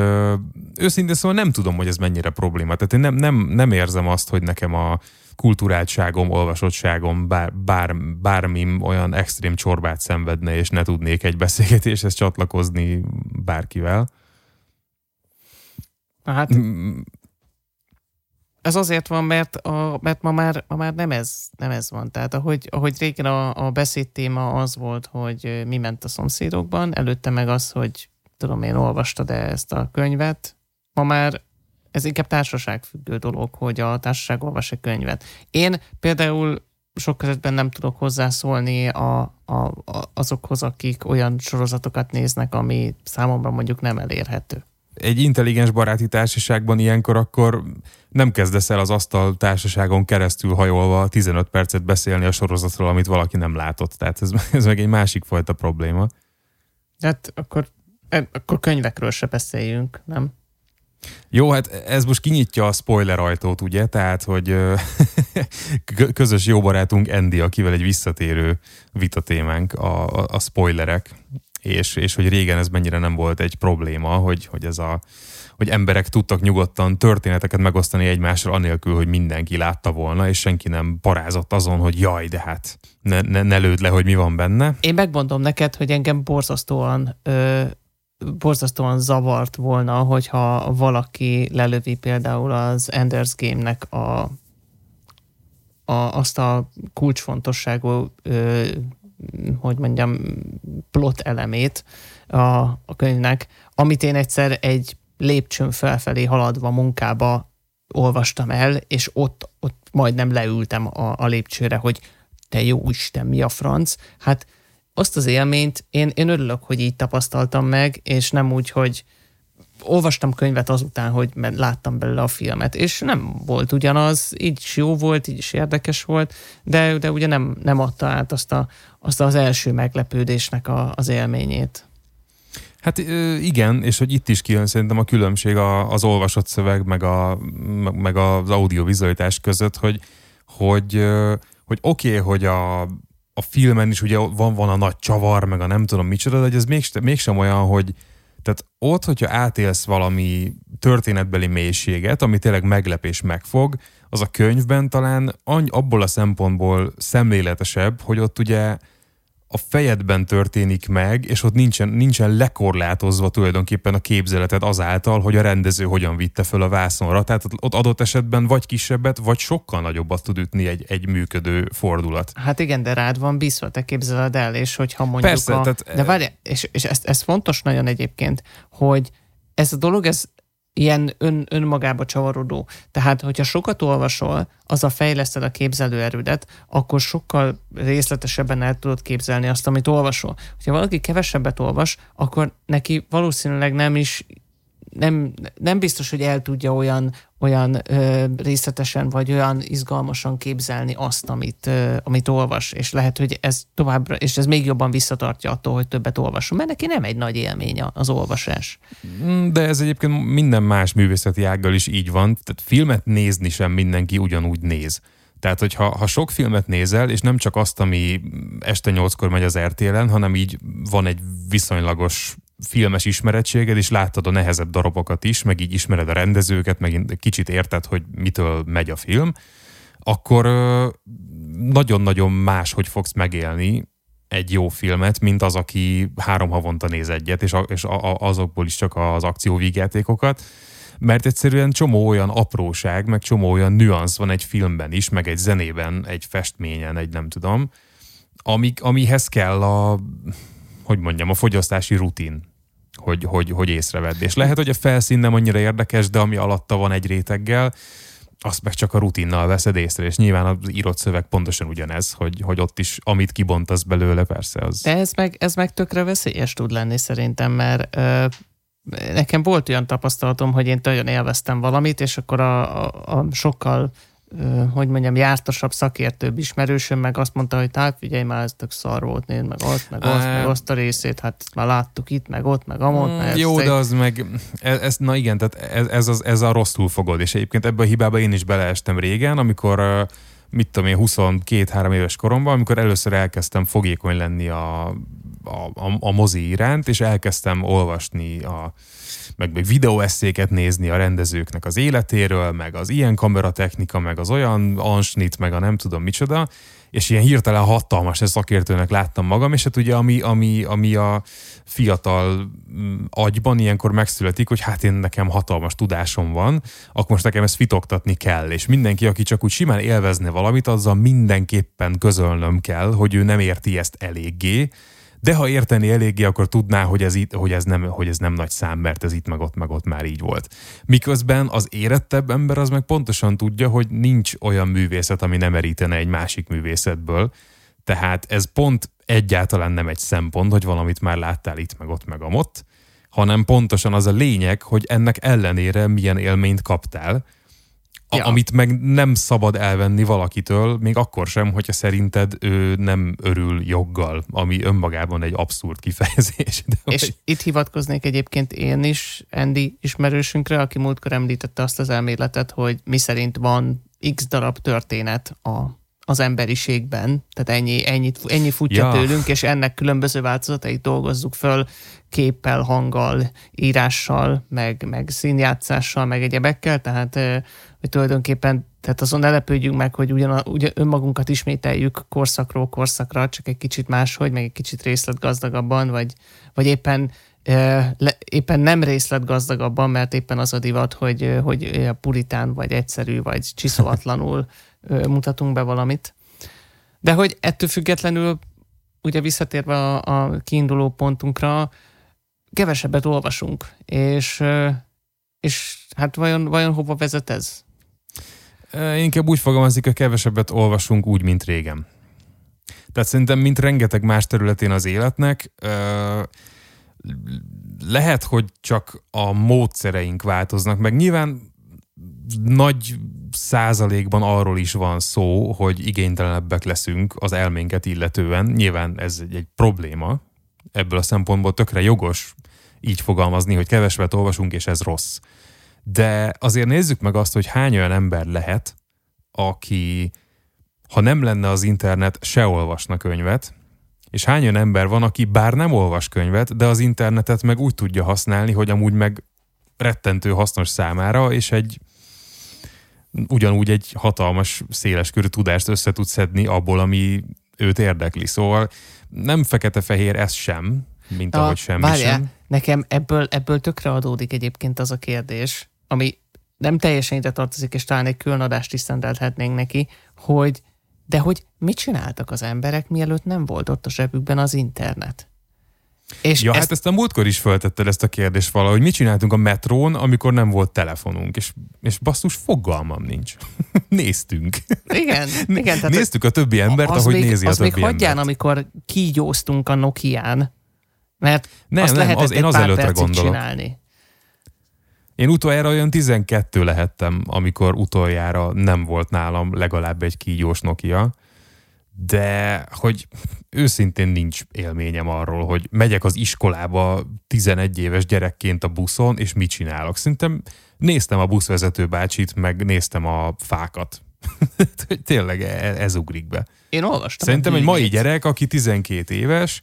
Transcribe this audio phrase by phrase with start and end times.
[0.80, 2.76] őszintén szóval nem tudom, hogy ez mennyire probléma.
[2.76, 5.00] Tehát én nem, nem, nem érzem azt, hogy nekem a
[5.36, 13.02] kulturáltságom, olvasottságom, bár, bár, bármim olyan extrém csorbát szenvedne, és ne tudnék egy beszélgetéshez csatlakozni
[13.44, 14.10] bárkivel.
[16.24, 16.50] Hát
[18.65, 22.12] ez azért van, mert, a, mert ma, már, ma már nem ez, nem ez van.
[22.12, 26.95] Tehát ahogy, ahogy régen a, a beszéd téma az volt, hogy mi ment a szomszédokban,
[26.95, 30.56] előtte meg az, hogy tudom én, olvastad -e ezt a könyvet,
[30.93, 31.41] ma már
[31.91, 35.23] ez inkább társaságfüggő dolog, hogy a társaság olvas-e könyvet.
[35.51, 36.62] Én például
[36.95, 43.51] sok esetben nem tudok hozzászólni a, a, a, azokhoz, akik olyan sorozatokat néznek, ami számomra
[43.51, 44.63] mondjuk nem elérhető.
[44.96, 47.64] Egy intelligens baráti társaságban ilyenkor akkor
[48.10, 53.38] nem kezdesz el az asztal társaságon keresztül hajolva 15 percet beszélni a sorozatról, amit valaki
[53.38, 53.92] nem látott.
[53.92, 56.08] Tehát ez, ez meg egy másik fajta probléma.
[57.00, 57.68] Hát akkor
[58.10, 60.34] E, akkor könyvekről se beszéljünk, nem?
[61.30, 63.86] Jó, hát ez most kinyitja a spoiler ajtót, ugye?
[63.86, 64.56] Tehát, hogy
[66.14, 68.60] közös jó barátunk Andy, akivel egy visszatérő
[68.92, 71.10] vitatémánk a, a, a spoilerek,
[71.65, 74.99] és, és hogy régen ez mennyire nem volt egy probléma, hogy, hogy ez a
[75.56, 80.97] hogy emberek tudtak nyugodtan történeteket megosztani egymásról, anélkül, hogy mindenki látta volna, és senki nem
[81.01, 84.75] parázott azon, hogy jaj, de hát ne, ne, ne lőd le, hogy mi van benne.
[84.80, 87.63] Én megmondom neked, hogy engem borzasztóan ö,
[88.38, 94.21] borzasztóan zavart volna, hogyha valaki lelövi például az Enders Game-nek a,
[95.86, 98.65] a, azt a kulcsfontosságú, ö,
[99.60, 100.17] hogy mondjam,
[100.91, 101.84] plot elemét
[102.28, 102.38] a,
[102.86, 107.54] a könyvnek, amit én egyszer egy lépcsőn felfelé haladva munkába
[107.93, 111.99] olvastam el, és ott, ott majdnem leültem a, a lépcsőre, hogy
[112.49, 113.95] te jó Isten, mi a franc?
[114.19, 114.47] Hát
[114.93, 119.04] azt az élményt én, én örülök, hogy így tapasztaltam meg, és nem úgy, hogy
[119.88, 124.95] olvastam könyvet azután, hogy láttam belőle a filmet, és nem volt ugyanaz, így is jó
[124.95, 128.67] volt, így is érdekes volt, de, de ugye nem, nem adta át azt, a,
[129.00, 131.86] azt az első meglepődésnek a, az élményét.
[132.80, 132.98] Hát
[133.41, 135.56] igen, és hogy itt is kijön szerintem a különbség
[135.89, 137.38] az olvasott szöveg, meg, a,
[137.91, 140.00] meg az audiovizualitás között, hogy,
[140.45, 141.06] hogy,
[141.65, 142.88] hogy oké, okay, hogy a
[143.38, 146.56] a filmen is ugye van, van a nagy csavar, meg a nem tudom micsoda, de
[146.56, 147.93] ez mégsem, mégsem olyan, hogy
[148.46, 153.76] tehát ott, hogyha átélsz valami történetbeli mélységet, ami tényleg meglep és megfog,
[154.10, 155.36] az a könyvben talán
[155.68, 158.78] abból a szempontból szemléletesebb, hogy ott ugye
[159.56, 165.41] a fejedben történik meg, és ott nincsen, nincsen lekorlátozva tulajdonképpen a képzeleted azáltal, hogy a
[165.41, 167.24] rendező hogyan vitte föl a vászonra.
[167.24, 172.32] Tehát ott adott esetben vagy kisebbet, vagy sokkal nagyobbat tud ütni egy, egy működő fordulat.
[172.36, 175.62] Hát igen, de rád van bízva, te képzeled el, és hogyha mondjuk Persze, a...
[175.62, 175.96] tehát...
[175.96, 179.12] De várj, és, és ez, ez fontos nagyon egyébként, hogy
[179.54, 180.24] ez a dolog, ez
[180.78, 182.68] ilyen ön, önmagába csavarodó.
[182.92, 189.48] Tehát, hogyha sokat olvasol, az a fejleszted a képzelőerődet, akkor sokkal részletesebben el tudod képzelni
[189.48, 190.36] azt, amit olvasol.
[190.66, 194.26] Ha valaki kevesebbet olvas, akkor neki valószínűleg nem is
[194.90, 201.30] nem, nem biztos, hogy el tudja olyan, olyan ö, részletesen vagy olyan izgalmasan képzelni azt,
[201.30, 205.74] amit, ö, amit olvas, és lehet, hogy ez továbbra, és ez még jobban visszatartja attól,
[205.74, 208.80] hogy többet olvasom, mert neki nem egy nagy élmény az olvasás.
[209.24, 213.71] Mm, de ez egyébként minden más művészeti ággal is így van, tehát filmet nézni sem
[213.71, 215.02] mindenki ugyanúgy néz.
[215.39, 218.21] Tehát, hogyha ha sok filmet nézel, és nem csak azt, ami
[218.60, 220.58] este nyolckor megy az RTL-en, hanem így
[220.89, 221.19] van egy
[221.50, 222.36] viszonylagos
[222.68, 227.50] filmes ismerettséged, és láttad a nehezebb darabokat is, meg így ismered a rendezőket, meg kicsit
[227.50, 229.32] érted, hogy mitől megy a film,
[230.00, 230.46] akkor
[231.58, 233.88] nagyon-nagyon más, hogy fogsz megélni
[234.28, 238.65] egy jó filmet, mint az, aki három havonta néz egyet, és, a, és a, azokból
[238.65, 240.41] is csak az akcióvígjátékokat,
[241.00, 245.38] mert egyszerűen csomó olyan apróság, meg csomó olyan nüansz van egy filmben is, meg egy
[245.38, 247.70] zenében, egy festményen, egy nem tudom,
[248.44, 250.00] amik, amihez kell a
[250.86, 252.43] hogy mondjam, a fogyasztási rutin,
[252.95, 254.15] hogy, hogy, hogy észrevedd.
[254.19, 257.74] És lehet, hogy a felszín nem annyira érdekes, de ami alatta van egy réteggel,
[258.39, 262.41] azt meg csak a rutinnal veszed észre, és nyilván az írott szöveg pontosan ugyanez, hogy,
[262.41, 264.82] hogy ott is, amit kibontasz belőle, persze az...
[264.82, 268.26] De ez meg, ez meg tökre veszélyes tud lenni szerintem, mert ö,
[269.13, 273.91] nekem volt olyan tapasztalatom, hogy én nagyon élveztem valamit, és akkor a, a, a sokkal
[274.74, 279.04] hogy mondjam, jártasabb, szakértőbb ismerősöm, meg azt mondta, hogy hát figyelj már, ez tök szar
[279.04, 282.46] volt, nézd meg azt, meg azt, meg azt a részét, hát már láttuk itt, meg
[282.46, 283.10] ott, meg amott.
[283.10, 284.26] Mm, meg jó, de az meg,
[284.62, 287.84] ez, ez, na igen, tehát ez, ez, az, ez a rosszul fogod, és egyébként ebbe
[287.84, 290.08] a hibába én is beleestem régen, amikor
[290.50, 294.96] mit tudom én, 22-3 éves koromban, amikor először elkezdtem fogékony lenni a,
[295.46, 298.74] a, a, a mozi iránt, és elkezdtem olvasni a,
[299.36, 304.78] meg, meg videóeszéket nézni a rendezőknek az életéről, meg az ilyen kameratechnika, meg az olyan
[304.78, 306.48] ansnit, meg a nem tudom micsoda,
[306.96, 311.24] és ilyen hirtelen hatalmas szakértőnek láttam magam, és hát ugye ami, ami, ami a
[311.64, 317.44] fiatal mm, agyban ilyenkor megszületik, hogy hát én nekem hatalmas tudásom van, akkor most nekem
[317.44, 322.94] ezt fitoktatni kell, és mindenki, aki csak úgy simán élvezne valamit, azzal mindenképpen közölnöm kell,
[322.94, 324.70] hogy ő nem érti ezt eléggé,
[325.26, 328.34] de ha érteni eléggé, akkor tudná, hogy ez, itt, hogy, ez nem, hogy ez nem
[328.34, 330.54] nagy szám, mert ez itt meg ott, meg ott már így volt.
[330.86, 335.96] Miközben az érettebb ember az meg pontosan tudja, hogy nincs olyan művészet, ami nem merítene
[335.96, 337.32] egy másik művészetből.
[337.84, 342.22] Tehát ez pont egyáltalán nem egy szempont, hogy valamit már láttál itt, meg ott, meg
[342.22, 342.66] amott,
[343.10, 347.26] hanem pontosan az a lényeg, hogy ennek ellenére milyen élményt kaptál,
[348.10, 348.24] a, ja.
[348.24, 354.24] amit meg nem szabad elvenni valakitől, még akkor sem, hogyha szerinted ő nem örül joggal,
[354.30, 356.63] ami önmagában egy abszurd kifejezés.
[356.65, 357.15] De És hogy...
[357.24, 362.98] itt hivatkoznék egyébként én is Andy ismerősünkre, aki múltkor említette azt az elméletet, hogy mi
[362.98, 363.84] szerint van
[364.15, 368.91] x darab történet a az emberiségben, tehát ennyi, ennyi, ennyi futja ja.
[368.91, 371.65] tőlünk, és ennek különböző változatait dolgozzuk föl
[372.10, 377.15] képpel, hanggal, írással, meg, meg színjátszással, meg egyebekkel, tehát
[377.80, 383.48] hogy tulajdonképpen tehát azon ne lepődjünk meg, hogy ugyan, ugyan önmagunkat ismételjük korszakról korszakra, csak
[383.48, 386.13] egy kicsit máshogy, meg egy kicsit részletgazdagabban, vagy,
[386.54, 387.12] vagy éppen
[387.98, 393.52] le, éppen nem részletgazdagabban, mert éppen az a divat, hogy, hogy puritán, vagy egyszerű, vagy
[393.56, 394.46] csiszolatlanul
[394.88, 396.13] mutatunk be valamit.
[397.00, 398.39] De hogy ettől függetlenül,
[399.02, 401.69] ugye visszatérve a, a kiinduló pontunkra,
[402.54, 404.43] kevesebbet olvasunk, és,
[405.39, 407.63] és hát vajon, vajon hova vezet ez?
[408.98, 411.86] Inkább úgy fogalmazik, hogy kevesebbet olvasunk úgy, mint régen.
[412.91, 415.52] Tehát szerintem, mint rengeteg más területén az életnek,
[417.80, 421.41] lehet, hogy csak a módszereink változnak, meg nyilván
[422.43, 422.95] nagy
[423.36, 428.45] százalékban arról is van szó, hogy igénytelenebbek leszünk az elménket illetően.
[428.45, 430.21] Nyilván ez egy, egy probléma,
[430.71, 432.36] ebből a szempontból tökre jogos
[432.80, 435.19] így fogalmazni, hogy kevesebbet olvasunk, és ez rossz.
[435.84, 438.76] De azért nézzük meg azt, hogy hány olyan ember lehet,
[439.32, 440.12] aki,
[440.89, 443.54] ha nem lenne az internet, se olvasna könyvet,
[444.10, 447.76] és hány olyan ember van, aki bár nem olvas könyvet, de az internetet meg úgy
[447.76, 449.24] tudja használni, hogy amúgy meg
[449.78, 451.80] rettentő hasznos számára, és egy
[453.28, 457.23] ugyanúgy egy hatalmas, széleskörű tudást össze tud szedni abból, ami
[457.58, 458.25] őt érdekli.
[458.25, 458.69] Szóval
[459.10, 462.30] nem fekete-fehér ez sem, mint a, ahogy semmi várjál, sem.
[462.47, 466.17] Nekem ebből, ebből tökre adódik egyébként az a kérdés, ami
[466.58, 470.62] nem teljesen ide tartozik, és talán egy külön adást is szentelhetnénk neki, hogy
[471.06, 475.30] de hogy mit csináltak az emberek, mielőtt nem volt ott a zsebükben az internet?
[476.22, 476.60] És ja, ezt...
[476.60, 478.82] hát ezt a múltkor is föltetted ezt a kérdést valahogy.
[478.82, 481.38] Mit csináltunk a metrón, amikor nem volt telefonunk?
[481.38, 483.36] És, és basszus, fogalmam nincs.
[483.89, 484.58] Néztünk.
[484.84, 485.28] Igen,
[485.62, 485.76] igen.
[485.76, 488.28] Tehát Néztük a többi embert, ahogy még, nézi a az többi még hagyján, embert.
[488.28, 490.54] amikor kígyóztunk a Nokián,
[491.18, 493.32] mert nem, azt nem, az, én az előttre gondolok.
[493.32, 493.78] csinálni.
[495.15, 501.13] Én utoljára olyan 12 lehettem, amikor utoljára nem volt nálam legalább egy kígyós Nokia,
[501.98, 503.08] de hogy
[503.50, 509.50] őszintén nincs élményem arról, hogy megyek az iskolába 11 éves gyerekként a buszon, és mit
[509.50, 509.98] csinálok.
[509.98, 510.42] Szerintem
[510.78, 514.02] néztem a buszvezető bácsit, meg néztem a fákat.
[515.04, 516.46] Tényleg e- ez ugrik be.
[516.70, 517.28] Én olvastam.
[517.28, 519.62] Szerintem egy mai gyerek, aki 12 éves,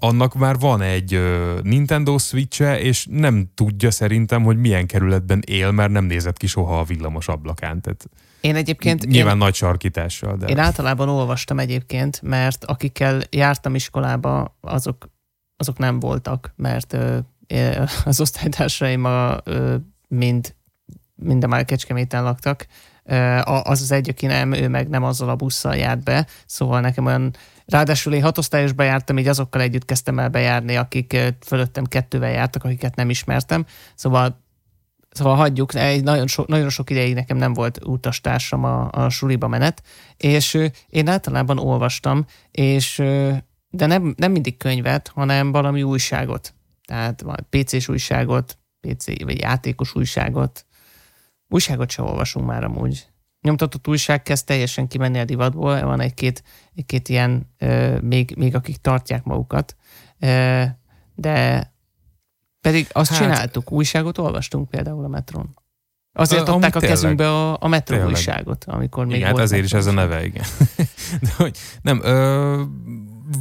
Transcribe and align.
annak 0.00 0.34
már 0.34 0.58
van 0.58 0.80
egy 0.80 1.20
Nintendo 1.62 2.18
Switch-e, 2.18 2.80
és 2.80 3.06
nem 3.10 3.50
tudja 3.54 3.90
szerintem, 3.90 4.42
hogy 4.42 4.56
milyen 4.56 4.86
kerületben 4.86 5.42
él, 5.46 5.70
mert 5.70 5.90
nem 5.90 6.04
nézett 6.04 6.36
ki 6.36 6.46
soha 6.46 6.78
a 6.78 6.84
villamos 6.84 7.28
ablakán. 7.28 7.80
Tehát 7.80 8.08
én 8.40 8.56
egyébként... 8.56 9.06
Nyilván 9.06 9.32
én, 9.32 9.38
nagy 9.38 9.54
sarkítással, 9.54 10.36
de... 10.36 10.46
Én 10.46 10.58
általában 10.58 11.08
olvastam 11.08 11.58
egyébként, 11.58 12.22
mert 12.22 12.64
akikkel 12.64 13.20
jártam 13.30 13.74
iskolába, 13.74 14.56
azok, 14.60 15.10
azok 15.56 15.78
nem 15.78 16.00
voltak, 16.00 16.52
mert 16.56 16.92
ö, 16.92 17.18
az 18.04 18.20
osztálytársaim 18.20 19.04
a, 19.04 19.36
ö, 19.44 19.76
mind, 20.08 20.54
mind 21.14 21.44
a 21.44 21.46
már 21.46 21.64
Kecskeméten 21.64 22.22
laktak. 22.22 22.66
Az 23.44 23.80
az 23.80 23.92
egy, 23.92 24.08
aki 24.08 24.26
nem, 24.26 24.52
ő 24.52 24.68
meg 24.68 24.88
nem 24.88 25.02
azzal 25.02 25.28
a 25.28 25.36
busszal 25.36 25.76
járt 25.76 26.02
be, 26.02 26.26
szóval 26.46 26.80
nekem 26.80 27.06
olyan 27.06 27.34
Ráadásul 27.66 28.12
én 28.12 28.22
hatosztályosba 28.22 28.82
jártam, 28.82 29.18
így 29.18 29.28
azokkal 29.28 29.60
együtt 29.60 29.84
kezdtem 29.84 30.18
el 30.18 30.28
bejárni, 30.28 30.76
akik 30.76 31.16
fölöttem 31.46 31.84
kettővel 31.84 32.30
jártak, 32.30 32.64
akiket 32.64 32.94
nem 32.94 33.10
ismertem. 33.10 33.66
Szóval 33.94 34.48
Szóval 35.10 35.36
hagyjuk, 35.36 35.74
egy 35.74 36.02
nagyon, 36.02 36.26
so, 36.26 36.44
nagyon 36.46 36.68
sok 36.68 36.90
ideig 36.90 37.14
nekem 37.14 37.36
nem 37.36 37.52
volt 37.52 37.84
utastársam 37.84 38.64
a, 38.64 38.88
a 38.92 39.08
suliba 39.08 39.48
menet, 39.48 39.82
és 40.16 40.58
én 40.88 41.08
általában 41.08 41.58
olvastam, 41.58 42.26
és 42.50 42.96
de 43.70 43.86
nem, 43.86 44.14
nem 44.16 44.32
mindig 44.32 44.56
könyvet, 44.56 45.08
hanem 45.08 45.52
valami 45.52 45.82
újságot. 45.82 46.54
Tehát 46.86 47.24
PC-s 47.50 47.88
újságot, 47.88 48.58
PC 48.80 49.22
vagy 49.24 49.40
játékos 49.40 49.94
újságot. 49.94 50.66
Újságot 51.50 51.90
se 51.90 52.02
olvasunk 52.02 52.46
már 52.46 52.64
amúgy. 52.64 53.06
nyomtatott 53.40 53.88
újság 53.88 54.22
kezd 54.22 54.46
teljesen 54.46 54.88
kimenni 54.88 55.18
a 55.18 55.24
divatból, 55.24 55.80
van 55.80 56.00
egy-két, 56.00 56.42
egy-két 56.74 57.08
ilyen, 57.08 57.54
még, 58.00 58.34
még 58.36 58.54
akik 58.54 58.76
tartják 58.76 59.24
magukat, 59.24 59.76
de 61.14 61.68
pedig 62.60 62.88
azt 62.92 63.10
hát, 63.10 63.20
csináltuk, 63.20 63.72
újságot 63.72 64.18
olvastunk 64.18 64.68
például 64.68 65.04
a 65.04 65.08
metron. 65.08 65.58
Azért 66.12 66.48
a, 66.48 66.54
adták 66.54 66.76
a 66.76 66.78
tényleg, 66.78 66.98
kezünkbe 66.98 67.28
a, 67.28 67.56
a 67.60 67.68
metro 67.68 67.94
tényleg. 67.94 68.14
újságot, 68.14 68.64
amikor 68.64 69.06
még 69.06 69.16
igen, 69.16 69.28
hát 69.28 69.38
ezért 69.38 69.64
is 69.64 69.72
ez 69.72 69.86
a 69.86 69.92
neve, 69.92 70.24
igen. 70.24 70.44
De 71.22 71.32
hogy 71.36 71.58
nem, 71.82 72.00
ö, 72.02 72.62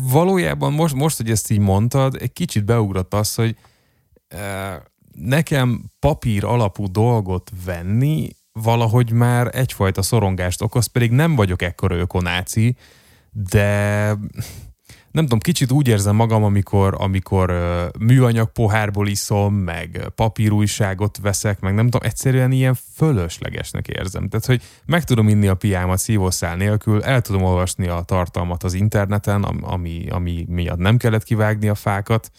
valójában 0.03 0.73
most, 0.73 0.95
most, 0.95 1.17
hogy 1.17 1.29
ezt 1.29 1.51
így 1.51 1.59
mondtad, 1.59 2.15
egy 2.19 2.33
kicsit 2.33 2.65
beugrott 2.65 3.13
az, 3.13 3.35
hogy 3.35 3.55
ö, 4.27 4.37
nekem 5.21 5.83
papír 5.99 6.43
alapú 6.43 6.91
dolgot 6.91 7.51
venni 7.65 8.29
valahogy 8.51 9.11
már 9.11 9.49
egyfajta 9.53 10.01
szorongást 10.01 10.61
okoz, 10.61 10.85
pedig 10.85 11.11
nem 11.11 11.35
vagyok 11.35 11.61
ekkora 11.61 11.95
ökonáci, 11.95 12.75
de 13.31 14.15
nem 15.11 15.23
tudom, 15.23 15.39
kicsit 15.39 15.71
úgy 15.71 15.87
érzem 15.87 16.15
magam, 16.15 16.43
amikor, 16.43 16.95
amikor 16.97 17.53
műanyag 17.99 18.51
pohárból 18.51 19.07
iszom, 19.07 19.53
meg 19.53 20.11
papírújságot 20.15 21.17
veszek, 21.21 21.59
meg 21.59 21.73
nem 21.73 21.89
tudom, 21.89 22.07
egyszerűen 22.07 22.51
ilyen 22.51 22.77
fölöslegesnek 22.95 23.87
érzem. 23.87 24.29
Tehát, 24.29 24.45
hogy 24.45 24.61
meg 24.85 25.03
tudom 25.03 25.27
inni 25.27 25.47
a 25.47 25.55
piámat 25.55 25.99
szívószál 25.99 26.55
nélkül, 26.55 27.03
el 27.03 27.21
tudom 27.21 27.43
olvasni 27.43 27.87
a 27.87 28.01
tartalmat 28.01 28.63
az 28.63 28.73
interneten, 28.73 29.43
ami, 29.43 30.05
ami 30.09 30.45
miatt 30.47 30.77
nem 30.77 30.97
kellett 30.97 31.23
kivágni 31.23 31.67
a 31.67 31.75
fákat. 31.75 32.31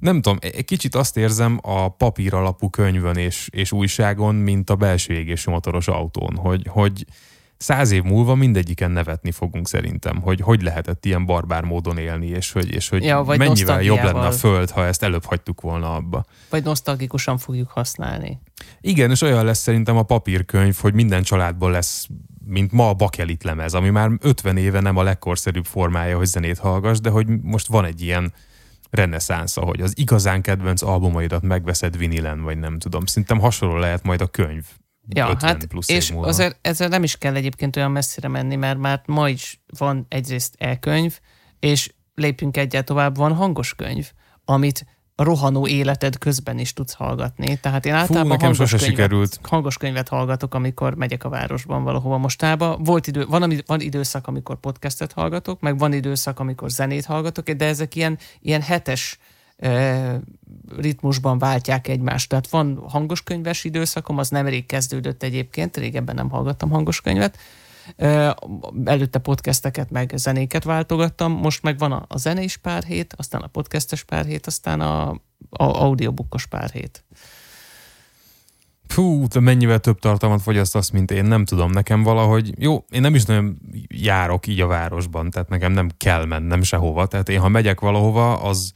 Nem 0.00 0.20
tudom, 0.20 0.38
egy 0.40 0.64
kicsit 0.64 0.94
azt 0.94 1.16
érzem 1.16 1.58
a 1.62 1.88
papír 1.88 2.34
alapú 2.34 2.70
könyvön 2.70 3.16
és, 3.16 3.48
és 3.52 3.72
újságon, 3.72 4.34
mint 4.34 4.70
a 4.70 4.76
belső 4.76 5.14
égésű 5.14 5.50
motoros 5.50 5.88
autón, 5.88 6.36
hogy, 6.36 6.66
hogy 6.68 7.04
száz 7.56 7.90
év 7.90 8.02
múlva 8.02 8.34
mindegyiken 8.34 8.90
nevetni 8.90 9.32
fogunk 9.32 9.68
szerintem, 9.68 10.20
hogy 10.20 10.40
hogy 10.40 10.62
lehetett 10.62 11.04
ilyen 11.04 11.26
barbár 11.26 11.64
módon 11.64 11.98
élni, 11.98 12.26
és 12.26 12.52
hogy, 12.52 12.72
és 12.72 12.88
hogy 12.88 13.04
ja, 13.04 13.22
mennyivel 13.22 13.82
jobb 13.82 14.02
lenne 14.02 14.26
a 14.26 14.32
föld, 14.32 14.70
ha 14.70 14.84
ezt 14.84 15.02
előbb 15.02 15.24
hagytuk 15.24 15.60
volna 15.60 15.94
abba. 15.94 16.24
Vagy 16.50 16.64
nosztalgikusan 16.64 17.38
fogjuk 17.38 17.70
használni. 17.70 18.40
Igen, 18.80 19.10
és 19.10 19.22
olyan 19.22 19.44
lesz 19.44 19.58
szerintem 19.58 19.96
a 19.96 20.02
papírkönyv, 20.02 20.76
hogy 20.80 20.94
minden 20.94 21.22
családból 21.22 21.70
lesz 21.70 22.06
mint 22.44 22.72
ma 22.72 22.88
a 22.88 22.94
bakelit 22.94 23.44
lemez, 23.44 23.74
ami 23.74 23.90
már 23.90 24.10
50 24.20 24.56
éve 24.56 24.80
nem 24.80 24.96
a 24.96 25.02
legkorszerűbb 25.02 25.64
formája, 25.64 26.16
hogy 26.16 26.26
zenét 26.26 26.58
hallgass, 26.58 26.98
de 26.98 27.10
hogy 27.10 27.26
most 27.42 27.66
van 27.66 27.84
egy 27.84 28.02
ilyen 28.02 28.32
reneszánsza, 28.90 29.60
hogy 29.60 29.80
az 29.80 29.98
igazán 29.98 30.42
kedvenc 30.42 30.82
albumaidat 30.82 31.42
megveszed 31.42 31.96
vinilen, 31.96 32.42
vagy 32.42 32.58
nem 32.58 32.78
tudom. 32.78 33.06
Szerintem 33.06 33.38
hasonló 33.38 33.76
lehet 33.76 34.02
majd 34.02 34.20
a 34.20 34.26
könyv 34.26 34.64
Ja, 35.14 35.36
hát 35.40 35.66
plusz 35.66 35.88
és 35.88 36.12
azért 36.16 36.58
ezzel 36.60 36.88
nem 36.88 37.02
is 37.02 37.16
kell 37.16 37.34
egyébként 37.34 37.76
olyan 37.76 37.90
messzire 37.90 38.28
menni, 38.28 38.56
mert 38.56 38.78
már 38.78 39.02
ma 39.06 39.28
is 39.28 39.62
van 39.78 40.06
egyrészt 40.08 40.54
e-könyv, 40.58 41.18
és 41.58 41.92
lépjünk 42.14 42.56
egyet 42.56 42.84
tovább, 42.84 43.16
van 43.16 43.34
hangos 43.34 43.74
könyv, 43.74 44.10
amit 44.44 44.86
rohanó 45.22 45.66
életed 45.66 46.18
közben 46.18 46.58
is 46.58 46.72
tudsz 46.72 46.92
hallgatni. 46.92 47.58
Tehát 47.60 47.86
én 47.86 47.94
általában 47.94 48.26
Fú, 48.26 48.32
nekem 48.32 48.48
hangos, 48.48 48.70
könyvet, 48.70 48.88
sikerült. 48.88 49.38
hangos 49.42 49.76
könyvet 49.76 50.08
hallgatok, 50.08 50.54
amikor 50.54 50.94
megyek 50.94 51.24
a 51.24 51.28
városban 51.28 51.84
valahova 51.84 52.18
mostába. 52.18 52.76
Volt 52.76 53.06
idő, 53.06 53.26
van, 53.26 53.62
van 53.66 53.80
időszak, 53.80 54.26
amikor 54.26 54.56
podcastet 54.56 55.12
hallgatok, 55.12 55.60
meg 55.60 55.78
van 55.78 55.92
időszak, 55.92 56.38
amikor 56.38 56.70
zenét 56.70 57.04
hallgatok, 57.04 57.50
de 57.50 57.64
ezek 57.64 57.94
ilyen, 57.94 58.18
ilyen 58.40 58.62
hetes 58.62 59.18
ritmusban 60.76 61.38
váltják 61.38 61.88
egymást. 61.88 62.28
Tehát 62.28 62.48
van 62.48 62.84
hangos 62.88 63.22
könyves 63.22 63.64
időszakom, 63.64 64.18
az 64.18 64.28
nemrég 64.28 64.66
kezdődött 64.66 65.22
egyébként, 65.22 65.76
régebben 65.76 66.14
nem 66.14 66.30
hallgattam 66.30 66.70
hangos 66.70 67.00
könyvet, 67.00 67.38
előtte 68.84 69.18
podcasteket 69.18 69.90
meg 69.90 70.12
zenéket 70.16 70.64
váltogattam, 70.64 71.32
most 71.32 71.62
meg 71.62 71.78
van 71.78 71.92
a, 71.92 72.18
zenés 72.18 72.56
pár 72.56 72.82
hét, 72.82 73.14
aztán 73.16 73.40
a 73.40 73.46
podcastes 73.46 74.04
pár 74.04 74.24
hét, 74.24 74.46
aztán 74.46 74.80
a, 74.80 75.10
a 75.50 75.64
audiobookos 75.64 76.46
pár 76.46 76.70
hét. 76.70 77.04
Fú, 78.86 79.26
te 79.26 79.40
mennyivel 79.40 79.78
több 79.78 79.98
tartalmat 79.98 80.42
fogyasztasz, 80.42 80.90
mint 80.90 81.10
én, 81.10 81.24
nem 81.24 81.44
tudom. 81.44 81.70
Nekem 81.70 82.02
valahogy, 82.02 82.54
jó, 82.58 82.84
én 82.90 83.00
nem 83.00 83.14
is 83.14 83.24
nagyon 83.24 83.58
járok 83.88 84.46
így 84.46 84.60
a 84.60 84.66
városban, 84.66 85.30
tehát 85.30 85.48
nekem 85.48 85.72
nem 85.72 85.90
kell 85.96 86.24
mennem 86.24 86.62
sehova. 86.62 87.06
Tehát 87.06 87.28
én, 87.28 87.40
ha 87.40 87.48
megyek 87.48 87.80
valahova, 87.80 88.42
az 88.42 88.72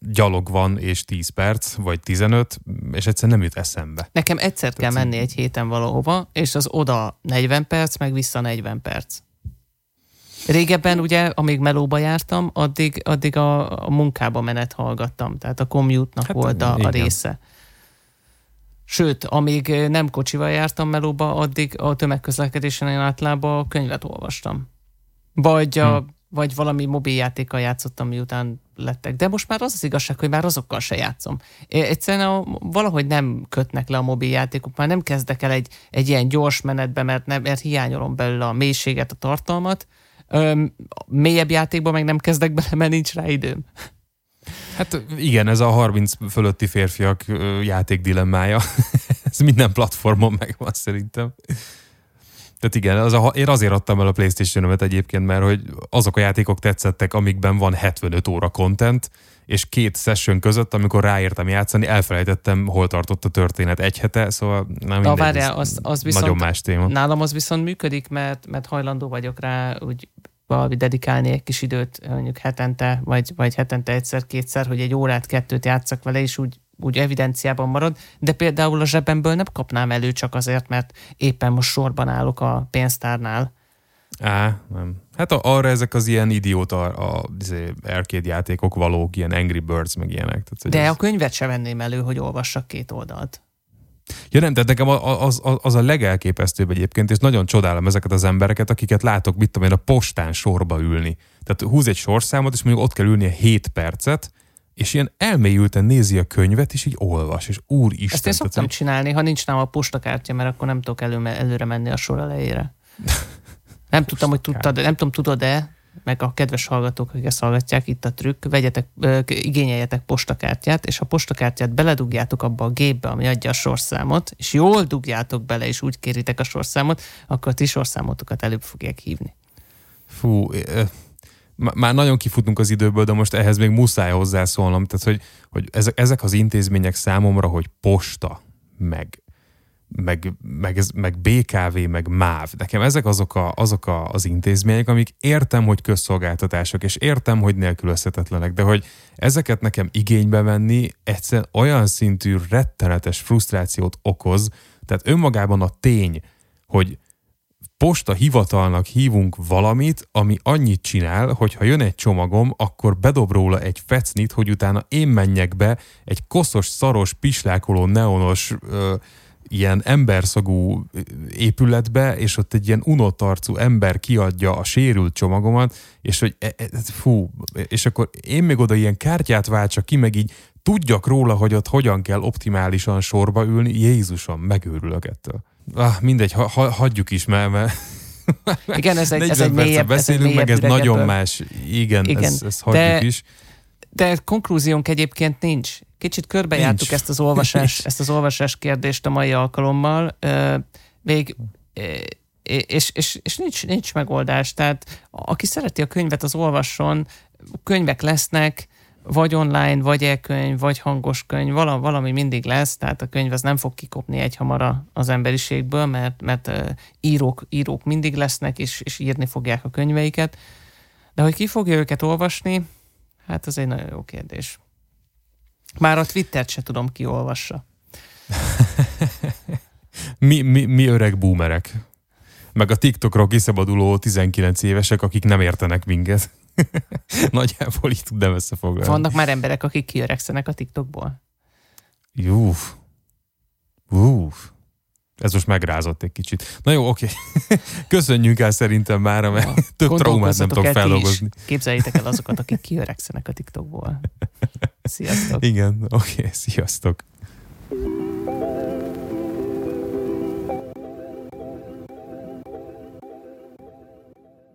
gyalog 0.00 0.50
van 0.50 0.78
és 0.78 1.04
10 1.04 1.28
perc, 1.28 1.74
vagy 1.74 2.00
15, 2.00 2.60
és 2.92 3.06
egyszer 3.06 3.28
nem 3.28 3.42
jut 3.42 3.54
eszembe. 3.54 4.08
Nekem 4.12 4.38
egyszer 4.38 4.72
Tehát 4.72 4.94
kell 4.94 5.02
menni 5.02 5.18
egy 5.18 5.32
héten 5.32 5.68
valahova, 5.68 6.28
és 6.32 6.54
az 6.54 6.68
oda 6.70 7.18
40 7.22 7.66
perc, 7.66 7.96
meg 7.96 8.12
vissza 8.12 8.40
40 8.40 8.82
perc. 8.82 9.18
Régebben 10.46 11.00
ugye, 11.00 11.26
amíg 11.26 11.60
melóba 11.60 11.98
jártam, 11.98 12.50
addig, 12.52 13.00
addig 13.04 13.36
a, 13.36 13.84
a 13.84 13.90
munkába 13.90 14.40
menet 14.40 14.72
hallgattam, 14.72 15.38
tehát 15.38 15.60
a 15.60 15.66
commute-nak 15.66 16.26
hát, 16.26 16.36
volt 16.36 16.62
a, 16.62 16.74
a 16.74 16.88
része. 16.88 17.38
Sőt, 18.84 19.24
amíg 19.24 19.68
nem 19.88 20.10
kocsival 20.10 20.50
jártam 20.50 20.88
melóba, 20.88 21.34
addig 21.34 21.80
a 21.80 21.94
tömegközlekedésen 21.94 22.88
én 22.88 22.98
általában 22.98 23.68
könyvet 23.68 24.04
olvastam. 24.04 24.68
Vagy 25.32 25.78
a 25.78 25.98
hm 25.98 26.14
vagy 26.28 26.54
valami 26.54 26.84
mobiljátékkal 26.84 27.60
játszottam, 27.60 28.08
miután 28.08 28.60
lettek. 28.76 29.16
De 29.16 29.28
most 29.28 29.48
már 29.48 29.62
az 29.62 29.72
az 29.74 29.84
igazság, 29.84 30.18
hogy 30.18 30.28
már 30.28 30.44
azokkal 30.44 30.80
se 30.80 30.96
játszom. 30.96 31.38
Egyszerűen 31.68 32.26
a, 32.26 32.44
valahogy 32.60 33.06
nem 33.06 33.46
kötnek 33.48 33.88
le 33.88 33.96
a 33.96 34.02
mobiljátékok, 34.02 34.76
már 34.76 34.88
nem 34.88 35.00
kezdek 35.00 35.42
el 35.42 35.50
egy, 35.50 35.68
egy 35.90 36.08
ilyen 36.08 36.28
gyors 36.28 36.60
menetbe, 36.60 37.02
mert, 37.02 37.26
nem, 37.26 37.42
mert 37.42 37.60
hiányolom 37.60 38.16
belőle 38.16 38.46
a 38.46 38.52
mélységet, 38.52 39.12
a 39.12 39.14
tartalmat. 39.14 39.86
Öm, 40.28 40.74
mélyebb 41.06 41.50
játékban 41.50 41.92
meg 41.92 42.04
nem 42.04 42.18
kezdek 42.18 42.52
bele, 42.52 42.68
mert 42.74 42.90
nincs 42.90 43.14
rá 43.14 43.28
időm. 43.28 43.64
Hát 44.76 45.04
igen, 45.16 45.48
ez 45.48 45.60
a 45.60 45.70
30 45.70 46.12
fölötti 46.30 46.66
férfiak 46.66 47.24
játék 47.62 48.00
dilemmája. 48.00 48.60
ez 49.30 49.38
minden 49.38 49.72
platformon 49.72 50.36
megvan 50.38 50.72
szerintem. 50.72 51.34
Tehát 52.68 52.84
igen, 52.84 53.04
az 53.04 53.12
a, 53.12 53.26
én 53.26 53.48
azért 53.48 53.72
adtam 53.72 54.00
el 54.00 54.06
a 54.06 54.12
playstation 54.12 54.76
egyébként, 54.78 55.26
mert 55.26 55.42
hogy 55.42 55.60
azok 55.90 56.16
a 56.16 56.20
játékok 56.20 56.58
tetszettek, 56.58 57.14
amikben 57.14 57.58
van 57.58 57.74
75 57.74 58.28
óra 58.28 58.48
content, 58.48 59.10
és 59.44 59.68
két 59.68 59.96
session 59.96 60.40
között, 60.40 60.74
amikor 60.74 61.02
ráértem 61.02 61.48
játszani, 61.48 61.86
elfelejtettem, 61.86 62.66
hol 62.66 62.86
tartott 62.86 63.24
a 63.24 63.28
történet 63.28 63.80
egy 63.80 63.98
hete, 63.98 64.30
szóval 64.30 64.66
nem 64.78 65.00
mindegy, 65.00 65.18
várjál, 65.18 65.56
az, 65.56 65.78
az 65.82 66.02
viszont, 66.02 66.24
nagyon 66.24 66.40
más 66.40 66.60
téma. 66.60 66.86
Nálam 66.86 67.20
az 67.20 67.32
viszont 67.32 67.64
működik, 67.64 68.08
mert, 68.08 68.46
mert 68.46 68.66
hajlandó 68.66 69.08
vagyok 69.08 69.40
rá 69.40 69.76
úgy 69.80 70.08
valami 70.46 70.76
dedikálni 70.76 71.30
egy 71.30 71.42
kis 71.42 71.62
időt, 71.62 72.08
mondjuk 72.08 72.38
hetente, 72.38 73.00
vagy, 73.04 73.32
vagy 73.36 73.54
hetente 73.54 73.92
egyszer-kétszer, 73.92 74.66
hogy 74.66 74.80
egy 74.80 74.94
órát, 74.94 75.26
kettőt 75.26 75.64
játszak 75.64 76.02
vele, 76.02 76.20
és 76.20 76.38
úgy 76.38 76.60
úgy 76.78 76.98
evidenciában 76.98 77.68
marad, 77.68 77.96
de 78.18 78.32
például 78.32 78.80
a 78.80 78.84
zsebemből 78.84 79.34
nem 79.34 79.44
kapnám 79.52 79.90
elő 79.90 80.12
csak 80.12 80.34
azért, 80.34 80.68
mert 80.68 80.98
éppen 81.16 81.52
most 81.52 81.70
sorban 81.70 82.08
állok 82.08 82.40
a 82.40 82.68
pénztárnál. 82.70 83.52
Á, 84.20 84.60
nem. 84.74 84.94
Hát 85.16 85.32
arra 85.32 85.68
ezek 85.68 85.94
az 85.94 86.06
ilyen 86.06 86.30
idióta 86.30 86.82
a, 86.82 87.16
a, 87.16 87.24
izé, 87.40 87.72
arcade 87.82 88.28
játékok 88.28 88.74
valók, 88.74 89.16
ilyen 89.16 89.30
Angry 89.32 89.58
Birds, 89.58 89.96
meg 89.96 90.10
ilyenek. 90.10 90.30
Tehát, 90.30 90.68
de 90.68 90.80
ez... 90.80 90.90
a 90.90 90.96
könyvet 90.96 91.32
se 91.32 91.46
venném 91.46 91.80
elő, 91.80 92.00
hogy 92.00 92.18
olvassak 92.18 92.66
két 92.66 92.90
oldalt. 92.90 93.40
Ja 94.28 94.40
nem, 94.40 94.52
tehát 94.52 94.68
nekem 94.68 94.88
az, 94.88 95.40
az, 95.42 95.58
az 95.62 95.74
a 95.74 95.82
legelképesztőbb 95.82 96.70
egyébként, 96.70 97.10
és 97.10 97.18
nagyon 97.18 97.46
csodálom 97.46 97.86
ezeket 97.86 98.12
az 98.12 98.24
embereket, 98.24 98.70
akiket 98.70 99.02
látok, 99.02 99.36
mit 99.36 99.50
tudom 99.50 99.68
én, 99.68 99.74
a 99.74 99.80
postán 99.84 100.32
sorba 100.32 100.80
ülni. 100.80 101.16
Tehát 101.42 101.74
húz 101.74 101.88
egy 101.88 101.96
sorszámot, 101.96 102.52
és 102.52 102.62
mondjuk 102.62 102.84
ott 102.84 102.92
kell 102.92 103.06
ülnie 103.06 103.30
7 103.30 103.68
percet, 103.68 104.32
és 104.76 104.94
ilyen 104.94 105.12
elmélyülten 105.16 105.84
nézi 105.84 106.18
a 106.18 106.24
könyvet, 106.24 106.72
és 106.72 106.84
így 106.84 106.94
olvas, 106.96 107.48
és 107.48 107.58
úristen. 107.66 108.08
Ezt 108.12 108.26
én 108.26 108.32
szoktam 108.32 108.50
tehát, 108.52 108.70
csinálni, 108.70 109.10
ha 109.10 109.22
nincs 109.22 109.46
nálam 109.46 109.62
a 109.62 109.64
postakártya, 109.64 110.34
mert 110.34 110.54
akkor 110.54 110.66
nem 110.66 110.80
tudok 110.80 111.00
elő, 111.00 111.26
előre 111.26 111.64
menni 111.64 111.90
a 111.90 111.96
sor 111.96 112.18
elejére. 112.18 112.74
Nem 113.90 114.04
tudtam, 114.04 114.30
hogy 114.30 114.40
tudtad, 114.40 114.76
nem 114.76 114.94
tudom, 114.94 115.10
tudod-e, 115.10 115.74
meg 116.04 116.22
a 116.22 116.34
kedves 116.34 116.66
hallgatók, 116.66 117.08
akik 117.08 117.24
ezt 117.24 117.40
hallgatják, 117.40 117.88
itt 117.88 118.04
a 118.04 118.12
trükk, 118.12 118.44
vegyetek, 118.44 118.86
igényeljetek 119.26 120.04
postakártyát, 120.04 120.86
és 120.86 121.00
a 121.00 121.04
postakártyát 121.04 121.74
beledugjátok 121.74 122.42
abba 122.42 122.64
a 122.64 122.70
gépbe, 122.70 123.08
ami 123.08 123.26
adja 123.26 123.50
a 123.50 123.52
sorszámot, 123.52 124.30
és 124.36 124.52
jól 124.52 124.82
dugjátok 124.82 125.44
bele, 125.44 125.66
és 125.66 125.82
úgy 125.82 125.98
kéritek 126.00 126.40
a 126.40 126.44
sorszámot, 126.44 127.02
akkor 127.26 127.52
a 127.52 127.54
ti 127.54 127.66
sorszámotokat 127.66 128.42
előbb 128.42 128.62
fogják 128.62 128.98
hívni. 128.98 129.34
Fú, 130.06 130.48
már 131.56 131.94
nagyon 131.94 132.16
kifutunk 132.16 132.58
az 132.58 132.70
időből, 132.70 133.04
de 133.04 133.12
most 133.12 133.34
ehhez 133.34 133.58
még 133.58 133.70
muszáj 133.70 134.10
hozzászólnom, 134.10 134.84
tehát 134.84 135.04
hogy, 135.04 135.28
hogy 135.50 135.68
ezek, 135.72 135.98
ezek 135.98 136.22
az 136.22 136.32
intézmények 136.32 136.94
számomra, 136.94 137.48
hogy 137.48 137.66
posta, 137.80 138.40
meg, 138.78 139.22
meg, 139.88 140.32
meg, 140.42 140.78
ez, 140.78 140.90
meg 140.94 141.18
BKV, 141.18 141.78
meg 141.88 142.08
MÁV. 142.08 142.52
Nekem 142.58 142.80
ezek 142.80 143.06
azok, 143.06 143.34
a, 143.34 143.52
azok 143.54 143.86
a, 143.86 144.08
az 144.08 144.24
intézmények, 144.24 144.88
amik 144.88 145.14
értem, 145.20 145.64
hogy 145.64 145.80
közszolgáltatások, 145.80 146.84
és 146.84 146.96
értem, 146.96 147.40
hogy 147.40 147.56
nélkülözhetetlenek, 147.56 148.52
de 148.52 148.62
hogy 148.62 148.84
ezeket 149.14 149.60
nekem 149.60 149.88
igénybe 149.92 150.42
venni 150.42 150.88
egyszerűen 151.04 151.48
olyan 151.52 151.86
szintű 151.86 152.36
rettenetes 152.48 153.20
frusztrációt 153.20 153.98
okoz, 154.02 154.48
tehát 154.84 155.08
önmagában 155.08 155.62
a 155.62 155.68
tény, 155.80 156.20
hogy 156.66 156.98
posta 157.76 158.12
hivatalnak 158.12 158.86
hívunk 158.86 159.36
valamit, 159.48 160.08
ami 160.12 160.36
annyit 160.42 160.82
csinál, 160.82 161.32
hogy 161.32 161.54
ha 161.54 161.64
jön 161.64 161.80
egy 161.80 161.94
csomagom, 161.94 162.54
akkor 162.56 162.96
bedob 162.96 163.32
róla 163.32 163.60
egy 163.60 163.82
fecnit, 163.86 164.32
hogy 164.32 164.50
utána 164.50 164.84
én 164.88 165.08
menjek 165.08 165.56
be 165.56 165.78
egy 166.04 166.26
koszos, 166.26 166.66
szaros, 166.66 167.12
pislákoló, 167.12 167.86
neonos 167.86 168.54
ö, 168.60 168.94
ilyen 169.48 169.82
emberszagú 169.84 170.84
épületbe, 171.36 172.16
és 172.16 172.36
ott 172.36 172.54
egy 172.54 172.66
ilyen 172.66 172.82
unott 172.84 173.22
arcú 173.22 173.56
ember 173.56 174.00
kiadja 174.00 174.56
a 174.56 174.64
sérült 174.64 175.14
csomagomat, 175.14 175.76
és 176.02 176.20
hogy 176.20 176.36
e, 176.38 176.54
e, 176.56 176.68
fú, 176.84 177.30
és 177.68 177.86
akkor 177.86 178.10
én 178.20 178.44
még 178.44 178.58
oda 178.58 178.74
ilyen 178.74 178.96
kártyát 178.96 179.46
váltsak 179.46 179.84
ki, 179.84 179.96
meg 179.96 180.14
így 180.14 180.32
tudjak 180.62 181.06
róla, 181.06 181.34
hogy 181.34 181.54
ott 181.54 181.68
hogyan 181.68 182.02
kell 182.02 182.20
optimálisan 182.20 183.00
sorba 183.00 183.44
ülni, 183.44 183.78
Jézusom, 183.78 184.40
megőrülök 184.40 185.04
ettől. 185.04 185.42
Ah, 185.74 186.00
mindegy, 186.00 186.32
ha, 186.32 186.48
ha, 186.48 186.70
hagyjuk 186.70 187.10
is, 187.10 187.24
mert, 187.24 187.50
mert 187.50 187.72
igen, 188.78 188.98
ez 188.98 189.12
egy, 189.12 189.28
ez 189.28 189.40
egy 189.40 189.52
mélyebb, 189.52 189.86
beszélünk, 189.86 190.24
ez 190.24 190.30
egy 190.30 190.36
meg 190.36 190.50
ez 190.50 190.58
nagyon 190.58 190.98
más. 190.98 191.42
Igen, 191.70 192.04
Igen 192.04 192.22
ezt, 192.22 192.44
ezt 192.44 192.60
hagyjuk 192.60 192.82
de, 192.82 193.04
is. 193.04 193.22
De 193.90 194.16
konklúziónk 194.24 194.88
egyébként 194.88 195.40
nincs. 195.40 195.78
Kicsit 195.98 196.26
körbejártuk 196.26 196.92
ezt 196.92 197.08
az, 197.08 197.20
olvasás, 197.20 197.78
ezt 197.84 198.00
az 198.00 198.10
olvasás 198.10 198.56
kérdést 198.56 199.06
a 199.06 199.10
mai 199.10 199.32
alkalommal. 199.32 200.18
Még 201.02 201.36
és, 202.42 202.90
és, 202.94 203.18
és 203.22 203.36
nincs, 203.36 203.66
nincs 203.66 203.94
megoldás. 203.94 204.54
Tehát 204.54 205.06
aki 205.10 205.46
szereti 205.46 205.82
a 205.82 205.86
könyvet, 205.86 206.22
az 206.22 206.34
olvasson, 206.34 207.06
könyvek 207.62 208.02
lesznek, 208.02 208.68
vagy 209.08 209.34
online, 209.34 209.82
vagy 209.82 210.04
e-könyv, 210.04 210.58
vagy 210.58 210.78
hangos 210.78 211.26
könyv, 211.26 211.52
valami, 211.52 211.80
valami 211.80 212.12
mindig 212.12 212.44
lesz, 212.44 212.76
tehát 212.76 213.02
a 213.02 213.06
könyv 213.06 213.32
az 213.32 213.42
nem 213.42 213.56
fog 213.56 213.74
kikopni 213.74 214.18
egy 214.18 214.36
hamara 214.36 214.84
az 214.92 215.08
emberiségből, 215.08 215.86
mert, 215.86 216.22
mert 216.22 216.50
írók, 217.00 217.46
írók 217.48 217.84
mindig 217.84 218.14
lesznek, 218.14 218.58
és, 218.58 218.80
és 218.80 218.98
írni 218.98 219.26
fogják 219.26 219.64
a 219.64 219.70
könyveiket. 219.70 220.36
De 221.14 221.22
hogy 221.22 221.34
ki 221.34 221.46
fogja 221.46 221.76
őket 221.76 222.02
olvasni, 222.02 222.66
hát 223.26 223.46
az 223.46 223.58
egy 223.58 223.66
nagyon 223.66 223.88
jó 223.90 224.02
kérdés. 224.02 224.58
Már 225.78 225.98
a 225.98 226.06
Twittert 226.06 226.48
se 226.48 226.62
tudom, 226.62 226.88
ki 226.92 227.04
olvassa. 227.04 227.66
mi, 230.18 230.40
mi, 230.40 230.64
mi 230.64 230.86
öreg 230.86 231.18
boomerek. 231.18 231.74
Meg 232.52 232.70
a 232.70 232.76
TikTokról 232.76 233.26
kiszabaduló 233.26 233.98
19 233.98 234.62
évesek, 234.62 235.02
akik 235.02 235.24
nem 235.24 235.40
értenek 235.40 235.84
minket. 235.84 236.30
Nagyjából 237.30 237.90
így 237.90 238.02
tudnám 238.02 238.34
összefoglalni. 238.34 238.90
Vannak 238.90 239.12
már 239.12 239.28
emberek, 239.28 239.62
akik 239.62 239.84
kiöregszenek 239.84 240.48
a 240.48 240.52
TikTokból? 240.52 241.22
Júf. 242.12 242.74
Uf. 243.90 244.50
Ez 245.16 245.32
most 245.32 245.46
megrázott 245.46 246.02
egy 246.02 246.12
kicsit. 246.12 246.58
Na 246.62 246.72
jó, 246.72 246.88
oké. 246.88 247.08
Köszönjük 247.88 248.38
el 248.38 248.50
szerintem 248.50 249.00
már, 249.00 249.30
mert 249.30 249.56
ja. 249.56 249.62
több 249.76 249.96
traumát 249.96 250.38
nem 250.38 250.48
tudok 250.48 250.66
feldolgozni. 250.66 251.28
Képzeljétek 251.46 251.94
el 251.94 252.06
azokat, 252.06 252.38
akik 252.38 252.60
kiöregszenek 252.60 253.28
a 253.28 253.32
TikTokból. 253.32 254.00
Sziasztok. 254.82 255.44
Igen, 255.44 255.86
oké, 255.88 256.28
sziasztok. 256.32 257.04